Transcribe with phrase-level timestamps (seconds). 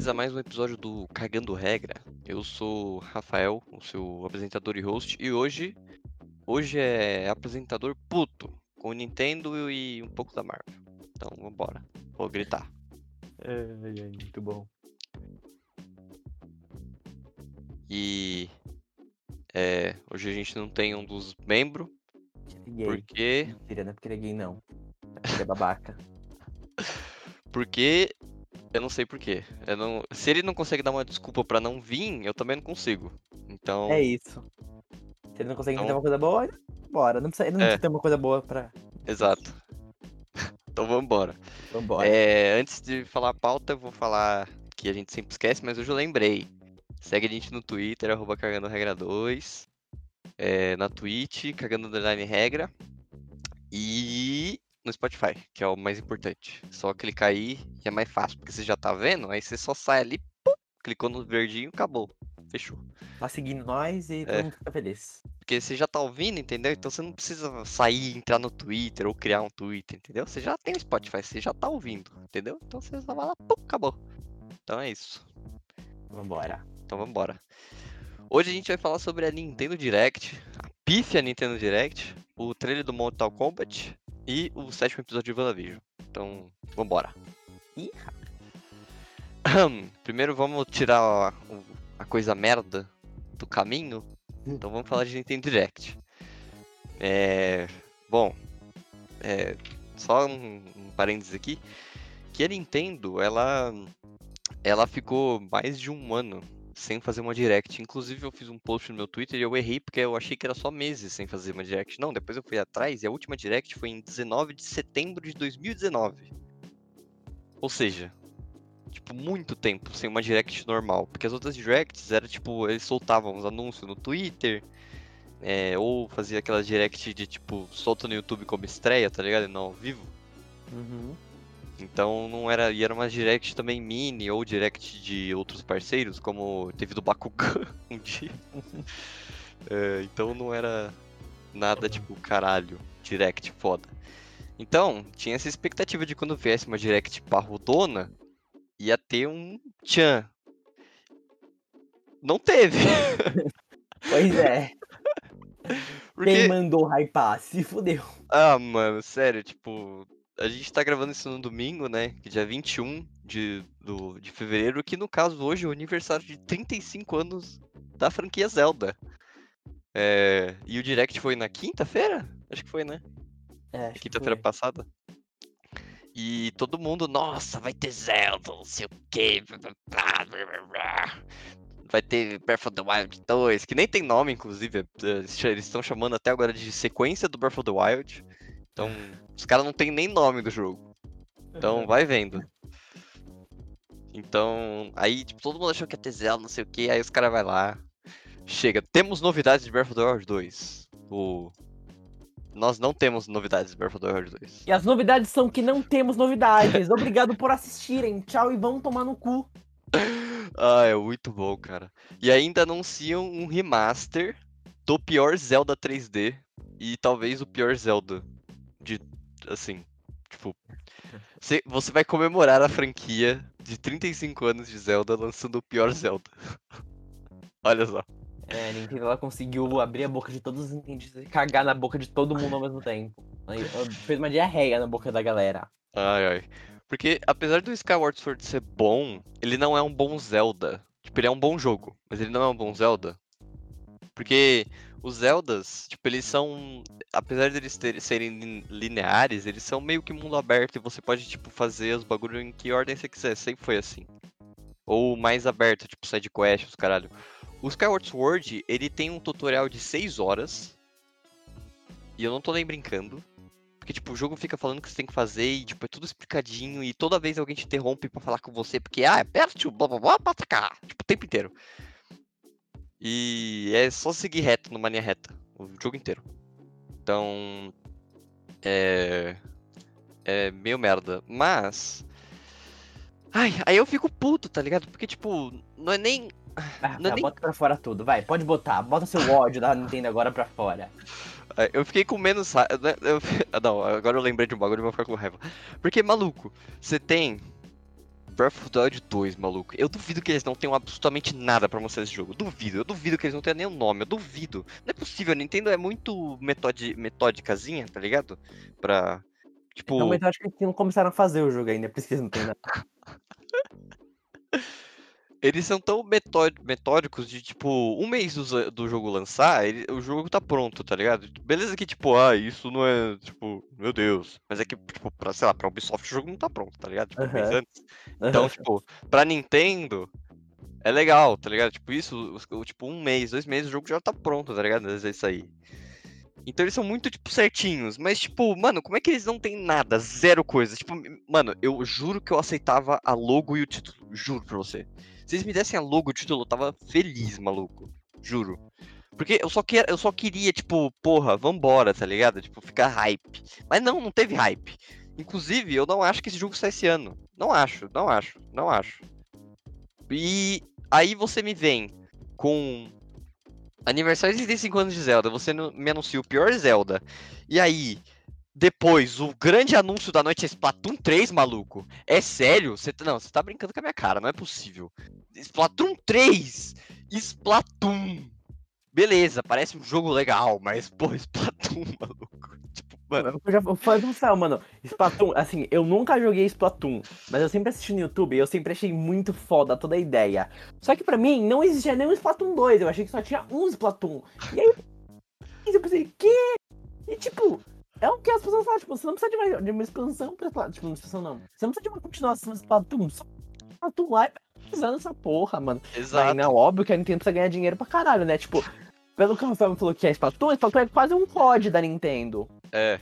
[0.00, 2.00] Bem-vindos a mais um episódio do Cagando Regra.
[2.24, 5.76] Eu sou Rafael, o seu apresentador e host, e hoje
[6.46, 10.74] hoje é apresentador puto com o Nintendo e um pouco da Marvel.
[11.10, 11.84] Então, vambora.
[12.14, 12.66] Vou gritar.
[13.44, 14.66] Ai, ai, muito bom.
[17.90, 18.48] E
[19.52, 21.88] é, hoje a gente não tem um dos membros,
[22.86, 24.62] porque Mentira, não é porque ele é gay, não.
[25.16, 25.94] É porque é babaca.
[27.52, 28.16] porque
[28.72, 29.42] eu não sei porquê.
[29.66, 32.62] Eu não, se ele não consegue dar uma desculpa pra não vir, eu também não
[32.62, 33.12] consigo.
[33.48, 34.44] Então, É isso.
[35.34, 36.48] Se ele não consegue Então- inventar uma coisa boa,
[36.90, 37.20] bora.
[37.20, 37.68] Não precisa, ele não É.
[37.68, 38.70] precisa ter uma coisa boa pra.
[39.06, 39.54] exato.
[40.68, 41.34] então vambora.
[41.72, 42.06] Vambora.
[42.08, 45.78] É, antes de falar a pauta, eu vou falar que a gente sempre esquece, mas
[45.78, 46.46] hoje eu lembrei.
[47.00, 49.68] Segue a gente no Twitter, arroba cagando regra 2.
[50.42, 52.70] é, na Twitch, cagando underline regra.
[53.70, 56.62] E no Spotify, que é o mais importante.
[56.70, 59.74] Só clicar aí e é mais fácil, porque você já tá vendo, aí você só
[59.74, 62.10] sai ali, pum, clicou no verdinho, acabou.
[62.50, 62.78] Fechou.
[63.18, 64.42] Tá seguindo nós e todo É.
[64.42, 65.22] mundo fica feliz.
[65.38, 66.72] Porque você já tá ouvindo, entendeu?
[66.72, 70.26] Então você não precisa sair, entrar no Twitter ou criar um Twitter, entendeu?
[70.26, 72.58] Você já tem o Spotify, você já tá ouvindo, entendeu?
[72.66, 73.94] Então você só vai lá, pum, acabou.
[74.64, 75.24] Então é isso.
[76.08, 76.66] Vambora.
[76.84, 77.40] Então vambora.
[78.28, 82.82] Hoje a gente vai falar sobre a Nintendo Direct, a pífia Nintendo Direct, o trailer
[82.82, 83.96] do Mortal Kombat
[84.26, 85.78] e o sétimo episódio de WandaVision.
[86.00, 87.14] Então, vambora.
[87.76, 87.92] Ih,
[90.02, 91.32] Primeiro vamos tirar a,
[91.96, 92.90] a coisa merda
[93.34, 94.04] do caminho.
[94.44, 95.96] Então vamos falar de Nintendo Direct.
[96.98, 97.68] É.
[98.08, 98.34] Bom.
[99.20, 99.56] É,
[99.96, 101.56] só um, um parênteses aqui.
[102.32, 103.72] Que a Nintendo, ela.
[104.64, 106.42] Ela ficou mais de um ano
[106.80, 107.80] sem fazer uma Direct.
[107.80, 110.46] Inclusive eu fiz um post no meu Twitter e eu errei porque eu achei que
[110.46, 112.00] era só meses sem fazer uma Direct.
[112.00, 115.34] Não, depois eu fui atrás e a última Direct foi em 19 de setembro de
[115.34, 116.32] 2019.
[117.60, 118.12] Ou seja,
[118.90, 121.06] tipo, muito tempo sem uma direct normal.
[121.06, 124.62] Porque as outras directs era tipo, eles soltavam os anúncios no Twitter.
[125.42, 129.48] é, ou fazia aquela direct de tipo, solta no YouTube como estreia, tá ligado?
[129.48, 130.06] Não ao vivo.
[130.72, 131.14] Uhum.
[131.80, 132.70] Então não era.
[132.70, 137.66] E era uma direct também mini ou direct de outros parceiros, como teve do Bakugan
[137.90, 138.30] um dia.
[139.70, 140.92] É, então não era
[141.52, 143.88] nada tipo, caralho, direct foda.
[144.58, 148.10] Então, tinha essa expectativa de quando viesse uma direct parrudona,
[148.78, 150.28] ia ter um tchan.
[152.22, 152.78] Não teve.
[154.08, 154.70] Pois é.
[156.14, 157.38] Porque Quem mandou hypar?
[157.38, 158.02] Se fudeu.
[158.30, 160.06] Ah, mano, sério, tipo,
[160.40, 162.14] a gente tá gravando isso no domingo, né?
[162.22, 166.38] Que dia 21 de, do, de fevereiro, que no caso hoje é o aniversário de
[166.38, 167.60] 35 anos
[167.96, 168.96] da franquia Zelda.
[169.94, 172.26] É, e o Direct foi na quinta-feira?
[172.50, 173.02] Acho que foi, né?
[173.70, 174.86] É, Quinta-feira passada.
[176.14, 179.44] E todo mundo, nossa, vai ter Zelda, não sei o quê.
[179.46, 181.22] blá, blá, blá, blá, blá, blá.
[181.90, 184.78] Vai ter Breath of the Wild 2, que nem tem nome, inclusive.
[185.02, 188.24] é, eles estão chamando até agora de sequência do Breath of the Wild.
[188.72, 188.90] Então,
[189.36, 190.96] os caras não tem nem nome do jogo.
[191.54, 192.40] Então, vai vendo.
[194.12, 197.00] Então, aí, tipo, todo mundo achou que ia ter Zelda, não sei o que, aí
[197.00, 197.78] os caras vai lá.
[198.46, 200.88] Chega, temos novidades de Breath of the Wild 2.
[201.10, 201.50] O...
[202.52, 204.64] Nós não temos novidades de Breath of the Wild 2.
[204.66, 206.90] E as novidades são que não temos novidades.
[206.90, 208.20] Obrigado por assistirem.
[208.20, 209.48] Tchau e vão tomar no cu.
[210.58, 211.92] Ah, é muito bom, cara.
[212.20, 214.36] E ainda anunciam um remaster
[214.84, 216.34] do pior Zelda 3D
[216.78, 218.22] e talvez o pior Zelda
[219.50, 219.84] assim,
[220.28, 220.54] tipo,
[221.66, 226.30] você, vai comemorar a franquia de 35 anos de Zelda lançando o pior Zelda.
[227.64, 228.02] Olha só.
[228.48, 231.74] É, a Nintendo ela conseguiu abrir a boca de todos os Nintendistas e cagar na
[231.74, 233.22] boca de todo mundo ao mesmo tempo.
[234.06, 235.68] Fez uma diarreia na boca da galera.
[235.94, 236.44] Ai, ai.
[236.88, 240.82] Porque apesar do Skyward Sword ser bom, ele não é um bom Zelda.
[241.02, 243.16] Tipo, ele é um bom jogo, mas ele não é um bom Zelda.
[244.14, 244.66] Porque
[245.02, 246.82] os Zeldas, tipo, eles são.
[247.12, 251.00] Apesar de eles ter- serem lin- lineares, eles são meio que mundo aberto e você
[251.00, 253.36] pode, tipo, fazer os bagulho em que ordem você quiser.
[253.36, 254.06] Sempre foi assim.
[254.86, 257.10] Ou mais aberto, tipo, side quest, os caralho.
[257.62, 260.76] O Skyward Sword, ele tem um tutorial de 6 horas.
[262.18, 263.22] E eu não tô nem brincando.
[263.78, 265.88] Porque, tipo, o jogo fica falando o que você tem que fazer e, tipo, é
[265.88, 266.84] tudo explicadinho.
[266.84, 269.88] E toda vez alguém te interrompe pra falar com você, porque, ah, aperte o blá
[269.88, 270.76] blá blá pra atacar.
[270.86, 271.52] Tipo, o tempo inteiro.
[273.00, 275.34] E é só seguir reto, numa linha reta.
[275.58, 276.22] O jogo inteiro.
[277.02, 277.72] Então.
[278.62, 279.36] É.
[280.24, 281.22] É meio merda.
[281.26, 282.04] Mas.
[283.32, 284.88] Ai, aí eu fico puto, tá ligado?
[284.88, 286.28] Porque, tipo, não é nem.
[286.56, 288.82] Ah, Não é tá, nem- Bota pra fora tudo, vai, pode botar.
[288.82, 290.90] Bota seu ódio da Nintendo agora pra fora.
[291.72, 292.68] Eu fiquei com menos raiva.
[293.00, 293.20] eu-
[293.62, 295.38] Não, agora eu lembrei de um bagulho e vou ficar com raiva.
[295.80, 297.38] Porque, maluco, você tem
[298.40, 299.74] Breath of the Wild 2, maluco.
[299.76, 302.32] Eu duvido que eles não tenham absolutamente nada pra mostrar esse jogo.
[302.32, 304.64] Duvido, eu duvido que eles não tenham nem o nome, eu duvido.
[304.82, 308.38] Não é possível, a Nintendo é muito metodi metódicazinha, tá ligado?
[308.80, 309.22] Pra.
[309.74, 310.00] Tipo.
[310.00, 312.30] Eu acho que não começaram a fazer o jogo ainda, por isso que eles não
[312.30, 312.58] tem nada.
[315.42, 316.04] Eles são tão
[316.62, 320.94] metódicos de, tipo, um mês do, do jogo lançar, ele, o jogo tá pronto, tá
[320.94, 321.26] ligado?
[321.42, 324.38] Beleza que, tipo, ah, isso não é, tipo, meu Deus.
[324.48, 326.88] Mas é que, tipo, pra, sei lá, pra Ubisoft o jogo não tá pronto, tá
[326.88, 327.08] ligado?
[327.08, 327.82] Tipo, um mês antes.
[328.22, 330.06] Então, tipo, pra Nintendo,
[330.84, 331.72] é legal, tá ligado?
[331.72, 334.86] Tipo, isso, tipo, um mês, dois meses, o jogo já tá pronto, tá ligado?
[334.86, 335.48] Às vezes é isso aí.
[336.46, 337.98] Então eles são muito, tipo, certinhos.
[337.98, 339.98] Mas, tipo, mano, como é que eles não têm nada?
[339.98, 340.74] Zero coisa.
[340.74, 340.94] Tipo,
[341.28, 344.08] mano, eu juro que eu aceitava a logo e o título.
[344.10, 344.86] Juro pra você.
[345.30, 347.88] Se eles me dessem a logo o título, eu tava feliz, maluco.
[348.20, 348.58] Juro.
[349.16, 352.42] Porque eu só, que, eu só queria, tipo, porra, vambora, tá ligado?
[352.42, 353.40] Tipo, ficar hype.
[353.68, 354.76] Mas não, não teve hype.
[355.16, 357.16] Inclusive, eu não acho que esse jogo sai esse ano.
[357.38, 359.04] Não acho, não acho, não acho.
[360.10, 361.94] E aí você me vem
[362.36, 362.90] com
[363.86, 367.00] aniversário de 35 anos de Zelda, você me anuncia o pior Zelda.
[367.48, 368.00] E aí,
[368.54, 371.86] depois, o grande anúncio da noite é Splatoon 3, maluco.
[372.06, 372.76] É sério?
[372.76, 374.90] Você não, você tá brincando com a minha cara, não é possível.
[375.34, 376.74] Splatoon 3!
[377.12, 378.28] Splatoon!
[378.92, 382.58] Beleza, parece um jogo legal, mas, pô, Splatoon, maluco.
[382.72, 383.40] Tipo, mano.
[383.44, 384.60] Eu já falei céu, mano.
[384.82, 388.72] Splatoon, assim, eu nunca joguei Splatoon, mas eu sempre assisti no YouTube e eu sempre
[388.72, 390.50] achei muito foda toda a ideia.
[390.82, 393.46] Só que pra mim, não existia nem um Splatoon 2, eu achei que só tinha
[393.48, 394.22] um Splatoon.
[394.52, 394.74] E aí,
[395.66, 396.56] eu pensei, que?
[397.06, 397.60] E tipo,
[398.00, 400.34] é o que as pessoas falam, tipo, você não precisa de uma, de uma expansão
[400.34, 400.72] pra Splatoon.
[400.72, 401.40] Tipo, uma expansão não.
[401.56, 403.10] Você não precisa de uma continuação de Splatoon.
[403.10, 403.24] Só
[403.72, 405.80] Splatoon lá e usando essa porra, mano.
[405.94, 406.28] Exato.
[406.28, 408.38] Aí, não, óbvio que a Nintendo precisa ganhar dinheiro pra caralho, né?
[408.38, 408.64] Tipo,
[409.16, 412.48] pelo que o Rafael falou que é Splatoon, Splatoon é quase um COD da Nintendo.
[412.72, 412.98] É,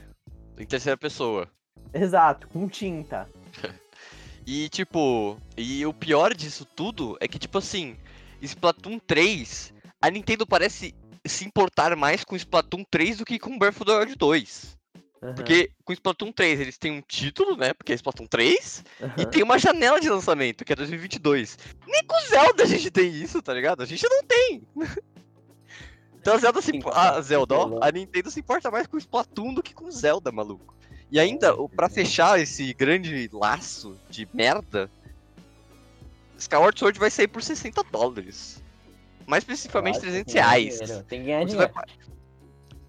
[0.57, 1.47] em terceira pessoa.
[1.93, 3.27] Exato, com tinta.
[4.45, 7.95] e, tipo, e o pior disso tudo é que, tipo assim,
[8.41, 10.93] Splatoon 3, a Nintendo parece
[11.25, 14.78] se importar mais com Splatoon 3 do que com Breath of the Wild 2.
[15.21, 15.35] Uhum.
[15.35, 17.73] Porque com Splatoon 3 eles têm um título, né?
[17.73, 18.83] Porque é Splatoon 3.
[19.01, 19.09] Uhum.
[19.17, 21.57] E tem uma janela de lançamento, que é 2022.
[21.85, 23.83] Nem com Zelda a gente tem isso, tá ligado?
[23.83, 24.63] A gente não tem.
[26.19, 26.71] então a Zelda se.
[26.93, 30.73] A Zelda, ó, a Nintendo se importa mais com Splatoon do que com Zelda, maluco.
[31.11, 34.89] E ainda, para fechar esse grande laço de merda,
[36.37, 38.63] Skyward Sword vai sair por 60 dólares.
[39.25, 40.79] Mais especificamente Nossa, 300 reais.
[41.07, 41.73] Tem que ganhar dinheiro.
[41.73, 41.85] Vai...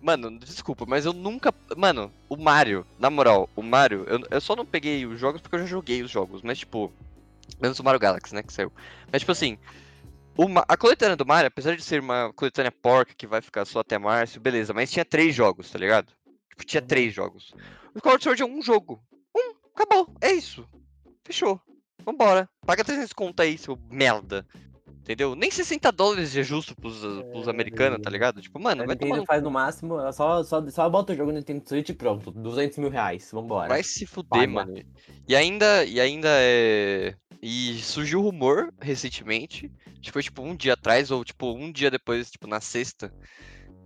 [0.00, 1.52] Mano, desculpa, mas eu nunca.
[1.76, 5.56] Mano, o Mario, na moral, o Mario, eu, eu só não peguei os jogos porque
[5.56, 6.93] eu já joguei os jogos, mas tipo.
[7.61, 8.73] Menos o Mario Galaxy, né, que saiu.
[9.12, 9.58] Mas tipo assim.
[10.38, 13.80] Uma, a coletânea do Mario, apesar de ser uma coletânea porca que vai ficar só
[13.80, 16.14] até março, beleza, mas tinha três jogos, tá ligado?
[16.49, 17.52] Tipo, tinha três jogos.
[17.95, 19.02] O Skyward Sword é um jogo.
[19.37, 20.66] Um, acabou, é isso.
[21.25, 21.61] Fechou.
[22.04, 22.49] Vambora.
[22.64, 24.47] Paga 300 conto aí, seu merda.
[25.00, 25.35] Entendeu?
[25.35, 27.00] Nem 60 dólares é justo pros,
[27.33, 28.40] pros é, americanos, tá ligado?
[28.40, 29.26] Tipo, mano, a vai Nintendo tomar...
[29.26, 32.30] faz no máximo, ela só, só, só bota o jogo no Nintendo Switch e pronto,
[32.30, 33.69] 200 mil reais, vambora.
[33.69, 34.75] Vai se fuder, mano.
[35.26, 37.14] E ainda, e ainda é...
[37.42, 41.90] E surgiu rumor recentemente, acho que foi tipo um dia atrás, ou tipo um dia
[41.90, 43.11] depois, tipo na sexta,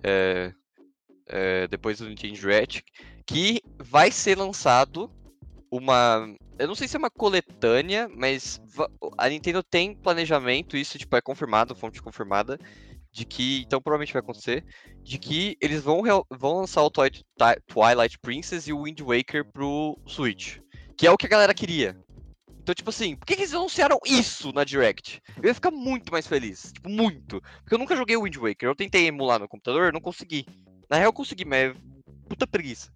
[0.03, 0.53] é,
[1.29, 2.85] é, depois do Nintendo Direct,
[3.25, 5.09] que vai ser lançado
[5.77, 6.33] uma.
[6.59, 8.61] Eu não sei se é uma coletânea, mas
[9.19, 12.59] a Nintendo tem planejamento, isso tipo, é confirmado, fonte confirmada,
[13.11, 13.63] de que.
[13.63, 14.65] Então provavelmente vai acontecer.
[15.03, 20.59] De que eles vão, vão lançar o Twilight Princess e o Wind Waker pro Switch.
[20.97, 21.99] Que é o que a galera queria.
[22.63, 25.21] Então, tipo assim, por que, que eles anunciaram isso na Direct?
[25.37, 26.73] Eu ia ficar muito mais feliz.
[26.73, 27.43] Tipo, muito.
[27.59, 28.69] Porque eu nunca joguei o Wind Waker.
[28.69, 30.47] Eu tentei emular no computador, não consegui.
[30.89, 31.75] Na real, eu consegui, mas é
[32.27, 32.91] puta preguiça.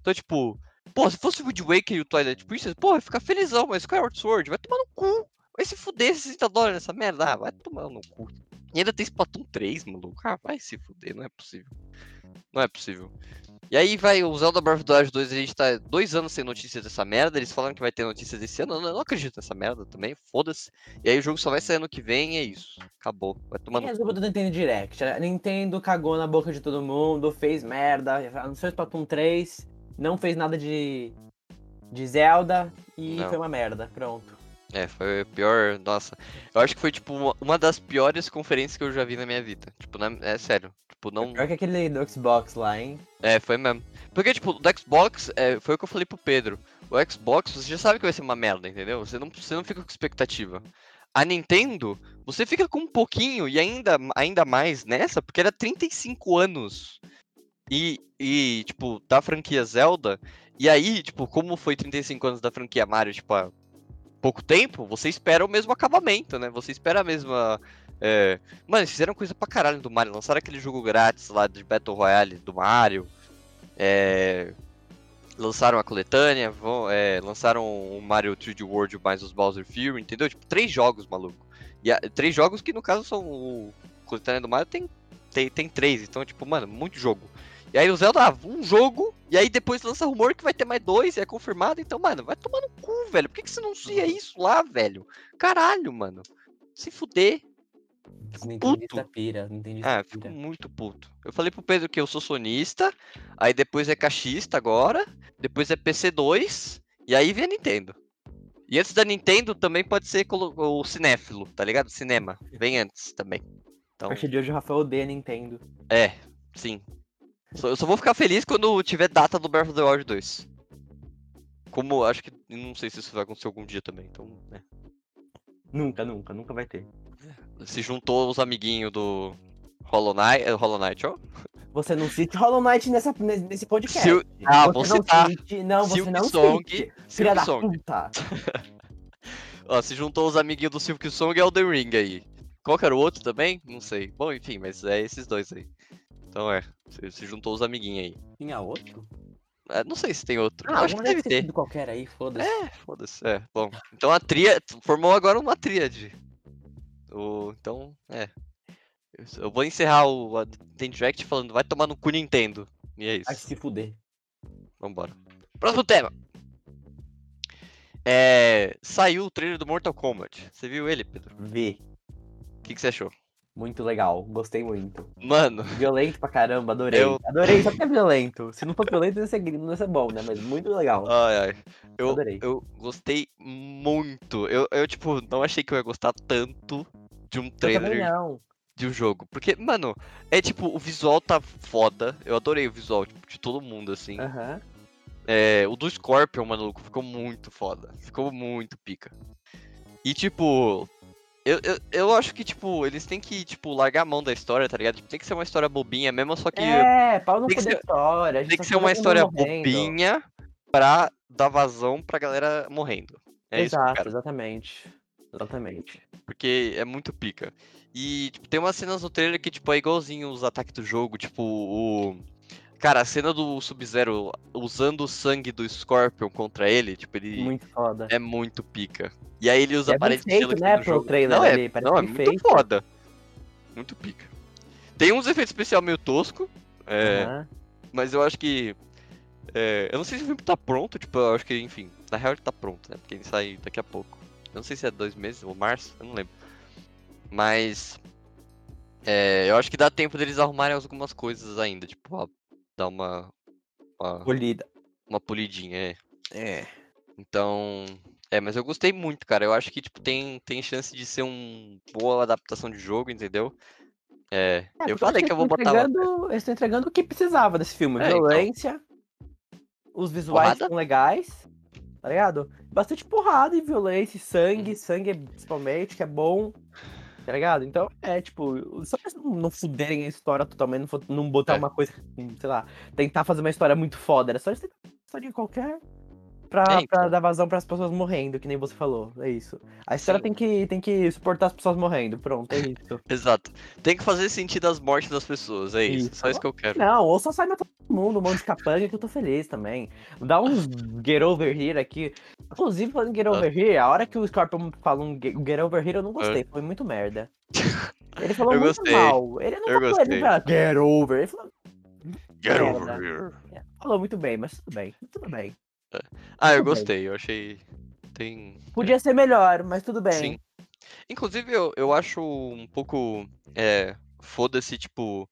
[0.00, 0.58] Então, tipo,
[0.94, 3.82] Pô, se fosse o Wind Waker e o Twilight Princess, pô, ia ficar felizão, mas
[3.82, 5.26] Skyward Sword vai tomar no cu.
[5.56, 7.24] Vai se fuder 60 dólares nessa merda.
[7.24, 8.28] Ah, vai tomar no cu.
[8.74, 10.20] E ainda tem Splatoon 3, maluco.
[10.24, 11.70] Ah, vai se fuder, não é possível.
[12.52, 13.10] Não é possível.
[13.70, 16.32] E aí vai o Zelda Breath of the Wild 2, a gente tá dois anos
[16.32, 17.38] sem notícias dessa merda.
[17.38, 18.74] Eles falaram que vai ter notícias desse ano.
[18.74, 20.72] Eu não, acredito nessa merda também, foda-se.
[21.04, 22.80] E aí o jogo só vai sair ano que vem e é isso.
[22.98, 23.36] Acabou.
[23.48, 24.12] Vai tomar no cu.
[24.12, 25.04] do Nintendo Direct.
[25.04, 29.69] A Nintendo cagou na boca de todo mundo, fez merda, anunciou Splatoon 3
[30.00, 31.12] não fez nada de,
[31.92, 33.28] de Zelda e não.
[33.28, 33.90] foi uma merda.
[33.94, 34.40] Pronto.
[34.72, 35.78] É, foi pior.
[35.78, 36.16] Nossa.
[36.54, 39.42] Eu acho que foi, tipo, uma, das piores conferências que eu já vi na minha
[39.42, 39.72] vida.
[39.78, 40.72] Tipo, na, é sério.
[40.88, 41.32] Tipo, não.
[41.32, 42.98] Pior que aquele do Xbox lá, hein?
[43.22, 43.82] É, foi mesmo.
[44.14, 46.58] Porque, tipo, do Xbox, é, foi o que eu falei pro Pedro.
[46.90, 49.00] O Xbox, você já sabe que vai ser uma merda, entendeu?
[49.00, 50.62] Você não, você não fica com expectativa.
[51.12, 56.38] A Nintendo, você fica com um pouquinho e ainda, ainda mais nessa, porque era 35
[56.38, 57.00] anos
[57.70, 60.18] e, e, tipo, da franquia Zelda.
[60.58, 63.50] E aí, tipo, como foi 35 anos da franquia Mario, tipo, há
[64.20, 66.50] pouco tempo, você espera o mesmo acabamento, né?
[66.50, 67.60] Você espera a mesma.
[68.00, 68.40] É...
[68.66, 70.12] Mano, eles fizeram coisa pra caralho do Mario.
[70.12, 73.06] Lançaram aquele jogo grátis lá de Battle Royale do Mario.
[73.76, 74.52] É...
[75.38, 80.28] Lançaram a coletânea, vão, é, lançaram o Mario 3D World mais os Bowser Fury, entendeu?
[80.28, 81.46] Tipo, três jogos, maluco.
[81.82, 83.72] E a, três jogos que no caso são o
[84.04, 84.86] coletânea do Mario tem,
[85.30, 87.22] tem, tem três, então, tipo, mano, muito jogo.
[87.72, 90.64] E aí o Zelda, ah, um jogo, e aí depois lança rumor que vai ter
[90.64, 91.80] mais dois, e é confirmado.
[91.80, 93.28] Então, mano, vai tomar no cu, velho.
[93.28, 95.06] Por que, que você não anuncia isso lá, velho?
[95.38, 96.22] Caralho, mano.
[96.74, 97.40] Se fuder.
[98.44, 101.12] Nintendista pira, Nintendista ah, fico muito puto.
[101.24, 102.92] Eu falei pro Pedro que eu sou sonista,
[103.36, 105.06] aí depois é caixista agora,
[105.38, 107.94] depois é PC2, e aí vem a Nintendo.
[108.68, 111.90] E antes da Nintendo também pode ser o cinéfilo, tá ligado?
[111.90, 112.38] Cinema.
[112.52, 113.42] Vem antes também.
[113.96, 114.06] Então...
[114.06, 115.60] A partir de hoje o Rafael odeia Nintendo.
[115.88, 116.14] É,
[116.54, 116.80] sim.
[117.62, 120.48] Eu só vou ficar feliz quando tiver data do Breath of the Wild 2.
[121.70, 124.60] Como, acho que, não sei se isso vai acontecer algum dia também, então, né.
[125.72, 126.86] Nunca, nunca, nunca vai ter.
[127.64, 129.34] Se juntou os amiguinhos do
[129.84, 131.16] Hollow Knight, é, Hollow Knight, ó.
[131.72, 134.02] Você não cite Hollow Knight nessa, nesse podcast.
[134.02, 135.28] Se, ah, você vou citar.
[135.28, 136.92] Não, cite, não Silk você não Song, cite.
[137.06, 137.78] Silk da Song.
[137.78, 138.10] puta.
[139.68, 142.24] ó, se juntou os amiguinhos do Silk Song e Elden Ring aí.
[142.64, 143.60] Qual que era o outro também?
[143.64, 144.08] Não sei.
[144.08, 145.66] Bom, enfim, mas é esses dois aí.
[146.30, 148.16] Então é, você, você juntou os amiguinhos aí.
[148.38, 149.06] Tinha outro?
[149.68, 150.72] É, não sei se tem outro.
[150.72, 151.42] Ah, acho que deve ter.
[151.42, 152.48] Sido qualquer aí, foda-se.
[152.48, 153.26] É, foda-se.
[153.26, 153.68] É, bom.
[153.92, 156.16] Então a tria formou agora uma tríade.
[157.12, 158.28] O, então, é.
[159.36, 162.66] Eu vou encerrar o a Nintendo Direct falando, vai tomar no cu Nintendo.
[162.96, 163.26] E é isso.
[163.26, 163.94] Vai se fuder.
[164.78, 165.14] Vambora.
[165.58, 166.12] Próximo tema.
[168.04, 170.48] É, saiu o trailer do Mortal Kombat.
[170.52, 171.34] Você viu ele, Pedro?
[171.38, 171.78] Vi.
[172.58, 173.10] O que, que você achou?
[173.60, 175.06] Muito legal, gostei muito.
[175.22, 175.62] Mano.
[175.62, 177.02] Violento pra caramba, adorei.
[177.02, 177.20] Eu...
[177.22, 178.50] Adorei, só que é violento.
[178.54, 180.22] Se não for violento, não ia ser, não ia ser bom, né?
[180.26, 181.04] Mas muito legal.
[181.06, 181.56] Ai, ai.
[181.98, 182.38] Eu, adorei.
[182.40, 184.48] eu gostei muito.
[184.48, 186.86] Eu, eu, tipo, não achei que eu ia gostar tanto
[187.30, 188.10] de um trailer
[188.74, 189.26] de um jogo.
[189.30, 189.94] Porque, mano,
[190.30, 192.16] é tipo, o visual tá foda.
[192.24, 194.18] Eu adorei o visual tipo, de todo mundo, assim.
[194.18, 194.54] Aham.
[194.54, 194.60] Uhum.
[195.26, 197.92] É, o do Scorpion, mano, ficou muito foda.
[197.98, 199.12] Ficou muito pica.
[200.02, 200.88] E, tipo,
[201.50, 204.68] eu, eu, eu acho que, tipo, eles têm que, tipo, largar a mão da história,
[204.68, 204.96] tá ligado?
[204.96, 206.62] Tipo, tem que ser uma história bobinha mesmo, só que.
[206.62, 208.46] É, pau no tem que ser, história.
[208.46, 209.68] Tem que ser uma história morrendo.
[209.68, 210.22] bobinha
[210.70, 213.20] pra dar vazão pra galera morrendo.
[213.50, 214.94] É Exato, isso exatamente.
[215.34, 216.00] Exatamente.
[216.24, 217.52] Porque é muito pica.
[217.92, 221.18] E, tipo, tem umas cenas no trailer que, tipo, é igualzinho os ataques do jogo,
[221.18, 222.16] tipo, o.
[222.80, 227.42] Cara, a cena do Sub-Zero usando o sangue do Scorpion contra ele, tipo, ele.
[227.42, 228.08] Muito foda.
[228.10, 229.12] É muito pica.
[229.38, 231.04] E aí ele usa é parede de gelo né, pro jogo.
[231.04, 232.82] trailer não, ali, é, não, é muito foda.
[233.76, 234.24] Muito pica.
[234.96, 236.48] Tem uns efeitos especiais meio tosco,
[236.86, 237.46] é, uhum.
[237.92, 238.74] mas eu acho que.
[239.52, 242.16] É, eu não sei se o filme tá pronto, tipo, eu acho que, enfim, na
[242.16, 242.96] real ele tá pronto, né?
[242.96, 244.18] Porque ele sai daqui a pouco.
[244.46, 246.32] Eu não sei se é dois meses ou março, eu não lembro.
[247.30, 248.00] Mas.
[249.04, 252.26] É, eu acho que dá tempo deles arrumarem algumas coisas ainda, tipo, ó,
[252.80, 253.32] dar uma,
[254.00, 254.20] uma.
[254.24, 254.66] Polida.
[255.06, 255.96] Uma polidinha, é.
[256.32, 256.66] É.
[257.18, 257.84] Então.
[258.30, 259.44] É, mas eu gostei muito, cara.
[259.44, 263.52] Eu acho que, tipo, tem, tem chance de ser uma boa adaptação de jogo, entendeu?
[264.30, 265.84] É, é eu falei que eu vou botar lá.
[266.28, 268.00] Eles estão entregando o que precisava desse filme.
[268.00, 268.18] É, então.
[268.18, 268.80] Violência,
[269.50, 269.60] então.
[269.92, 270.68] os visuais porrada?
[270.68, 271.48] são legais,
[272.00, 272.48] tá ligado?
[272.72, 276.52] Bastante porrada e violência, e sangue, sangue principalmente, que é bom.
[277.30, 277.64] Tá ligado?
[277.64, 281.58] Então, é, tipo, só pra não fuderem a história totalmente, não, não botar é.
[281.58, 284.32] uma coisa, sei lá, tentar fazer uma história muito foda.
[284.32, 285.78] Era só eles tentar uma história qualquer
[286.48, 286.86] pra, é, então.
[286.88, 289.12] pra dar vazão pras pessoas morrendo, que nem você falou.
[289.20, 289.60] É isso.
[289.86, 292.18] A história tem que, tem que suportar as pessoas morrendo.
[292.18, 293.00] Pronto, é isso.
[293.08, 293.52] Exato.
[293.80, 296.08] Tem que fazer sentido as mortes das pessoas, é isso.
[296.08, 296.16] isso.
[296.16, 296.80] Só isso que eu quero.
[296.80, 299.88] Não, ou só sai matando mundo, um monte de capanga que eu tô feliz também.
[300.20, 300.68] Dá uns
[301.04, 302.12] get over here aqui.
[302.50, 305.98] Inclusive, falando get over here, a hora que o Scorpion falou um get over here,
[305.98, 306.42] eu não gostei.
[306.42, 306.52] Ah.
[306.52, 307.30] Foi muito merda.
[308.20, 308.92] Ele falou eu muito gostei.
[308.92, 309.40] mal.
[309.40, 310.14] Ele não eu falou gostei.
[310.14, 311.18] ele falou, get over.
[311.18, 311.52] Ele falou.
[312.42, 312.78] Get merda.
[312.78, 313.34] over here.
[313.52, 314.94] É, falou muito bem, mas tudo bem.
[315.12, 315.56] Tudo bem.
[316.38, 317.58] Ah, eu gostei, eu achei.
[318.14, 318.60] Tem.
[318.72, 320.12] Podia ser melhor, mas tudo bem.
[320.12, 320.38] Sim.
[321.08, 323.26] Inclusive, eu, eu acho um pouco.
[323.54, 325.28] É, Foda-se, tipo.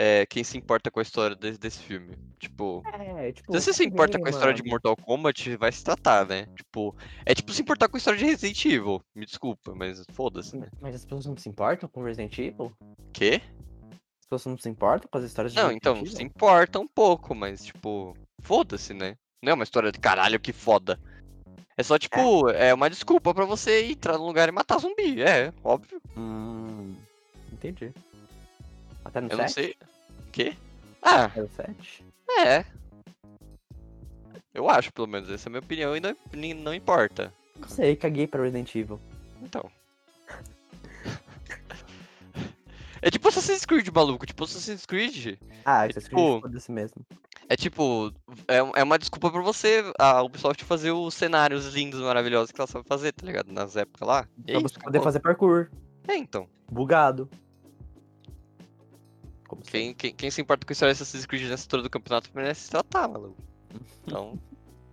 [0.00, 2.16] É, quem se importa com a história desse, desse filme.
[2.38, 2.84] Tipo.
[2.94, 3.52] É, tipo.
[3.52, 6.46] Se você se importa com a história de Mortal Kombat, vai se tratar, né?
[6.56, 6.94] Tipo.
[7.26, 9.02] É tipo se importar com a história de Resident Evil.
[9.12, 10.68] Me desculpa, mas foda-se, né?
[10.80, 12.72] Mas as pessoas não se importam com Resident Evil?
[13.12, 13.42] Quê?
[14.20, 16.12] As pessoas não se importam com as histórias de Não, Resident então, Evil?
[16.12, 18.16] se importa um pouco, mas, tipo.
[18.40, 19.16] Foda-se, né?
[19.42, 20.96] Não é uma história de caralho, que foda.
[21.76, 25.22] É só, tipo, é, é uma desculpa pra você entrar num lugar e matar zumbi.
[25.22, 26.00] É, óbvio.
[26.16, 26.94] Hum,
[27.52, 27.92] entendi.
[29.04, 29.40] Até no Eu 7?
[29.40, 29.76] não sei.
[30.28, 30.54] O quê?
[31.02, 32.04] Ah, 7?
[32.46, 32.64] é.
[34.54, 35.30] Eu acho, pelo menos.
[35.30, 36.14] Essa é a minha opinião e não,
[36.62, 37.32] não importa.
[37.58, 39.00] Não sei, caguei pra Resident Evil.
[39.42, 39.70] Então.
[43.00, 44.26] É tipo Assassin's Creed, maluco.
[44.26, 47.06] Tipo, Assassin's Creed Ah, É Assassin's tipo- Creed, foda-se mesmo.
[47.48, 48.12] é tipo.
[48.48, 52.66] É, é uma desculpa pra você, a Ubisoft, fazer os cenários lindos, maravilhosos que ela
[52.66, 53.52] sabe fazer, tá ligado?
[53.52, 54.26] Nas épocas lá.
[54.44, 55.70] Pra aí, você poder fazer parkour.
[56.08, 56.48] É, então.
[56.70, 57.30] Bugado.
[59.56, 62.62] Quem, quem, quem se importa com história de Assassin's Creed nessa altura do campeonato merece
[62.62, 63.36] se tratar, maluco.
[64.04, 64.38] Então,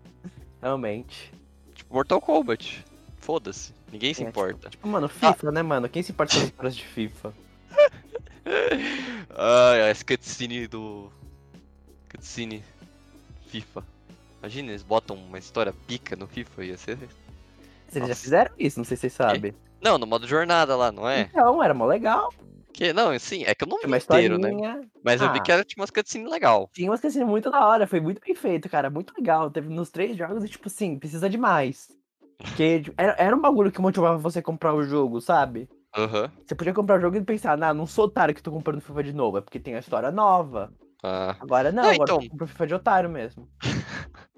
[0.62, 1.32] Realmente.
[1.74, 2.86] tipo, Mortal Kombat.
[3.18, 3.74] Foda-se.
[3.92, 4.70] Ninguém se É, importa.
[4.70, 5.90] Tipo, mano, FIFA, né, mano?
[5.90, 7.34] Quem se importa com as histórias de FIFA?
[9.36, 11.12] Ai, esse cutscene do.
[12.10, 12.64] Cutscene
[13.48, 13.84] FIFA.
[14.40, 16.92] Imagina, eles botam uma história pica no FIFA, ia ser.
[17.02, 17.10] Eles
[17.94, 18.16] já Nossa.
[18.16, 19.54] fizeram isso, não sei se vocês sabem.
[19.82, 21.22] Não, no modo jornada lá, não é?
[21.22, 22.32] Então, era mó legal.
[22.76, 24.52] Que, não, sim, é que eu não vi Tinha uma inteiro, né?
[25.02, 25.42] Mas eu vi Ah.
[25.42, 26.70] que era, tinha umas cutscenes legal.
[26.74, 28.90] Tinha umas coisinhas muito da hora, foi muito bem feito, cara.
[28.90, 29.50] Muito legal.
[29.50, 31.88] Teve nos três jogos e, tipo assim, precisa de mais.
[32.38, 35.70] Porque tipo, era, era um bagulho que motivava você a comprar o jogo, sabe?
[35.96, 36.30] Aham.
[36.46, 39.04] Você podia comprar o jogo e pensar, nah, não sou otário que tô comprando FIFA
[39.04, 40.74] de novo, é porque tem a história nova.
[41.02, 41.38] Ah.
[41.40, 42.24] Agora não, Não, agora então.
[42.24, 43.48] eu compro FIFA de otário mesmo.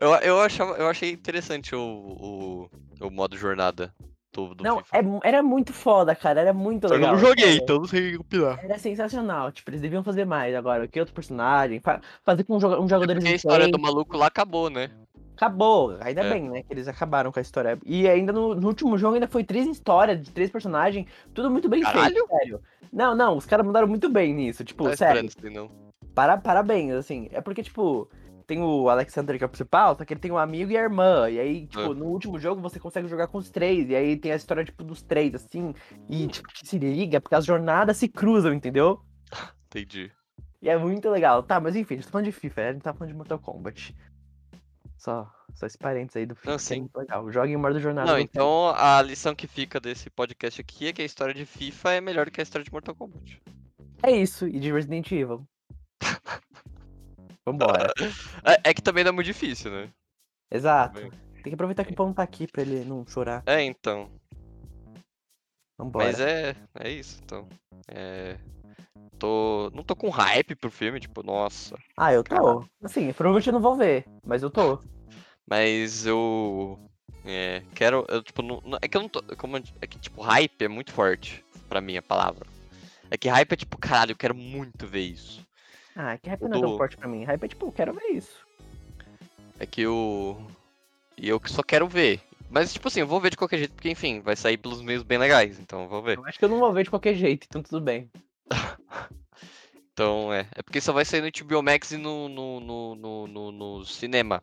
[0.00, 3.94] Eu, eu, achava, eu achei interessante o, o, o modo jornada
[4.32, 4.96] do, do não, FIFA.
[4.96, 6.40] é era muito foda, cara.
[6.40, 7.12] Era muito Só que eu legal.
[7.14, 7.62] não joguei, sério.
[7.62, 8.58] então não sei opinar.
[8.64, 9.52] Era sensacional.
[9.52, 10.88] Tipo, eles deviam fazer mais agora.
[10.88, 11.80] Que outro personagem?
[11.80, 14.90] Fa- fazer com um, joga- um jogador Porque a história do maluco lá acabou, né?
[15.36, 15.96] Acabou.
[16.00, 16.30] Ainda É.
[16.32, 16.62] bem, né?
[16.62, 17.78] Que eles acabaram com a história.
[17.84, 21.06] E ainda no, no último jogo ainda foi três histórias de três personagens.
[21.34, 22.14] Tudo muito bem Caralho!
[22.14, 22.60] feito, sério.
[22.92, 24.64] Não, não, os caras mandaram muito bem nisso.
[24.64, 25.28] Tipo, Tá sério.
[25.52, 25.70] não.
[26.14, 27.28] Para, parabéns, assim.
[27.32, 28.08] É porque, tipo,
[28.42, 30.82] tem o Alexander que é o principal, só que ele tem um amigo e a
[30.82, 31.28] irmã.
[31.30, 31.94] E aí, tipo, Ah.
[31.94, 33.88] no último jogo você consegue jogar com os três.
[33.88, 35.74] E aí tem a história, tipo, dos três, assim.
[36.08, 39.00] E, tipo, que se liga, porque as jornadas se cruzam, entendeu?
[39.68, 40.10] Entendi.
[40.60, 41.42] E é muito legal.
[41.42, 43.38] Tá, mas enfim, a gente tá falando de FIFA, a gente tá falando de Mortal
[43.38, 43.96] Kombat.
[44.96, 46.80] Só, só esse parênteses aí do FIFA, Não, é sim.
[46.80, 47.32] muito legal.
[47.32, 48.10] Joguem modo jornada.
[48.12, 51.94] Não, então a lição que fica desse podcast aqui é que a história de FIFA
[51.94, 53.42] é melhor do que a história de Mortal Kombat.
[54.04, 55.44] É isso, e de Resident Evil.
[57.46, 57.92] Vambora.
[58.44, 59.88] É, é que também não é muito difícil, né?
[60.50, 61.00] Exato.
[61.00, 63.42] Tem que aproveitar que o Pão tá aqui pra ele não chorar.
[63.46, 64.10] É, então.
[65.78, 66.06] Vambora.
[66.06, 67.48] Mas é, é isso, então.
[67.88, 68.36] É.
[69.18, 69.70] Tô.
[69.74, 71.76] Não tô com hype pro filme, tipo, nossa.
[71.96, 72.64] Ah, eu tô.
[72.82, 74.80] Assim, provavelmente eu não vou ver, mas eu tô.
[75.48, 76.78] Mas eu.
[77.24, 78.04] É, quero.
[78.08, 79.22] Eu, tipo, não, não- é que eu não tô.
[79.36, 82.46] Como, é que, tipo, hype é muito forte pra mim a palavra.
[83.10, 85.46] É que hype é tipo, caralho, eu quero muito ver isso.
[85.94, 87.24] Ah, que hype não é tão forte pra mim.
[87.24, 88.46] Hype é tipo, eu quero ver isso.
[89.58, 90.44] É que eu.
[91.16, 92.20] E eu que só quero ver.
[92.50, 95.02] Mas, tipo assim, eu vou ver de qualquer jeito, porque, enfim, vai sair pelos meios
[95.02, 96.18] bem legais, então eu vou ver.
[96.18, 98.10] Eu acho que eu não vou ver de qualquer jeito, então tudo bem.
[99.94, 100.46] Então, é.
[100.54, 103.84] É porque só vai sair no HBO Max e no, no, no, no, no- no
[103.84, 104.42] cinema.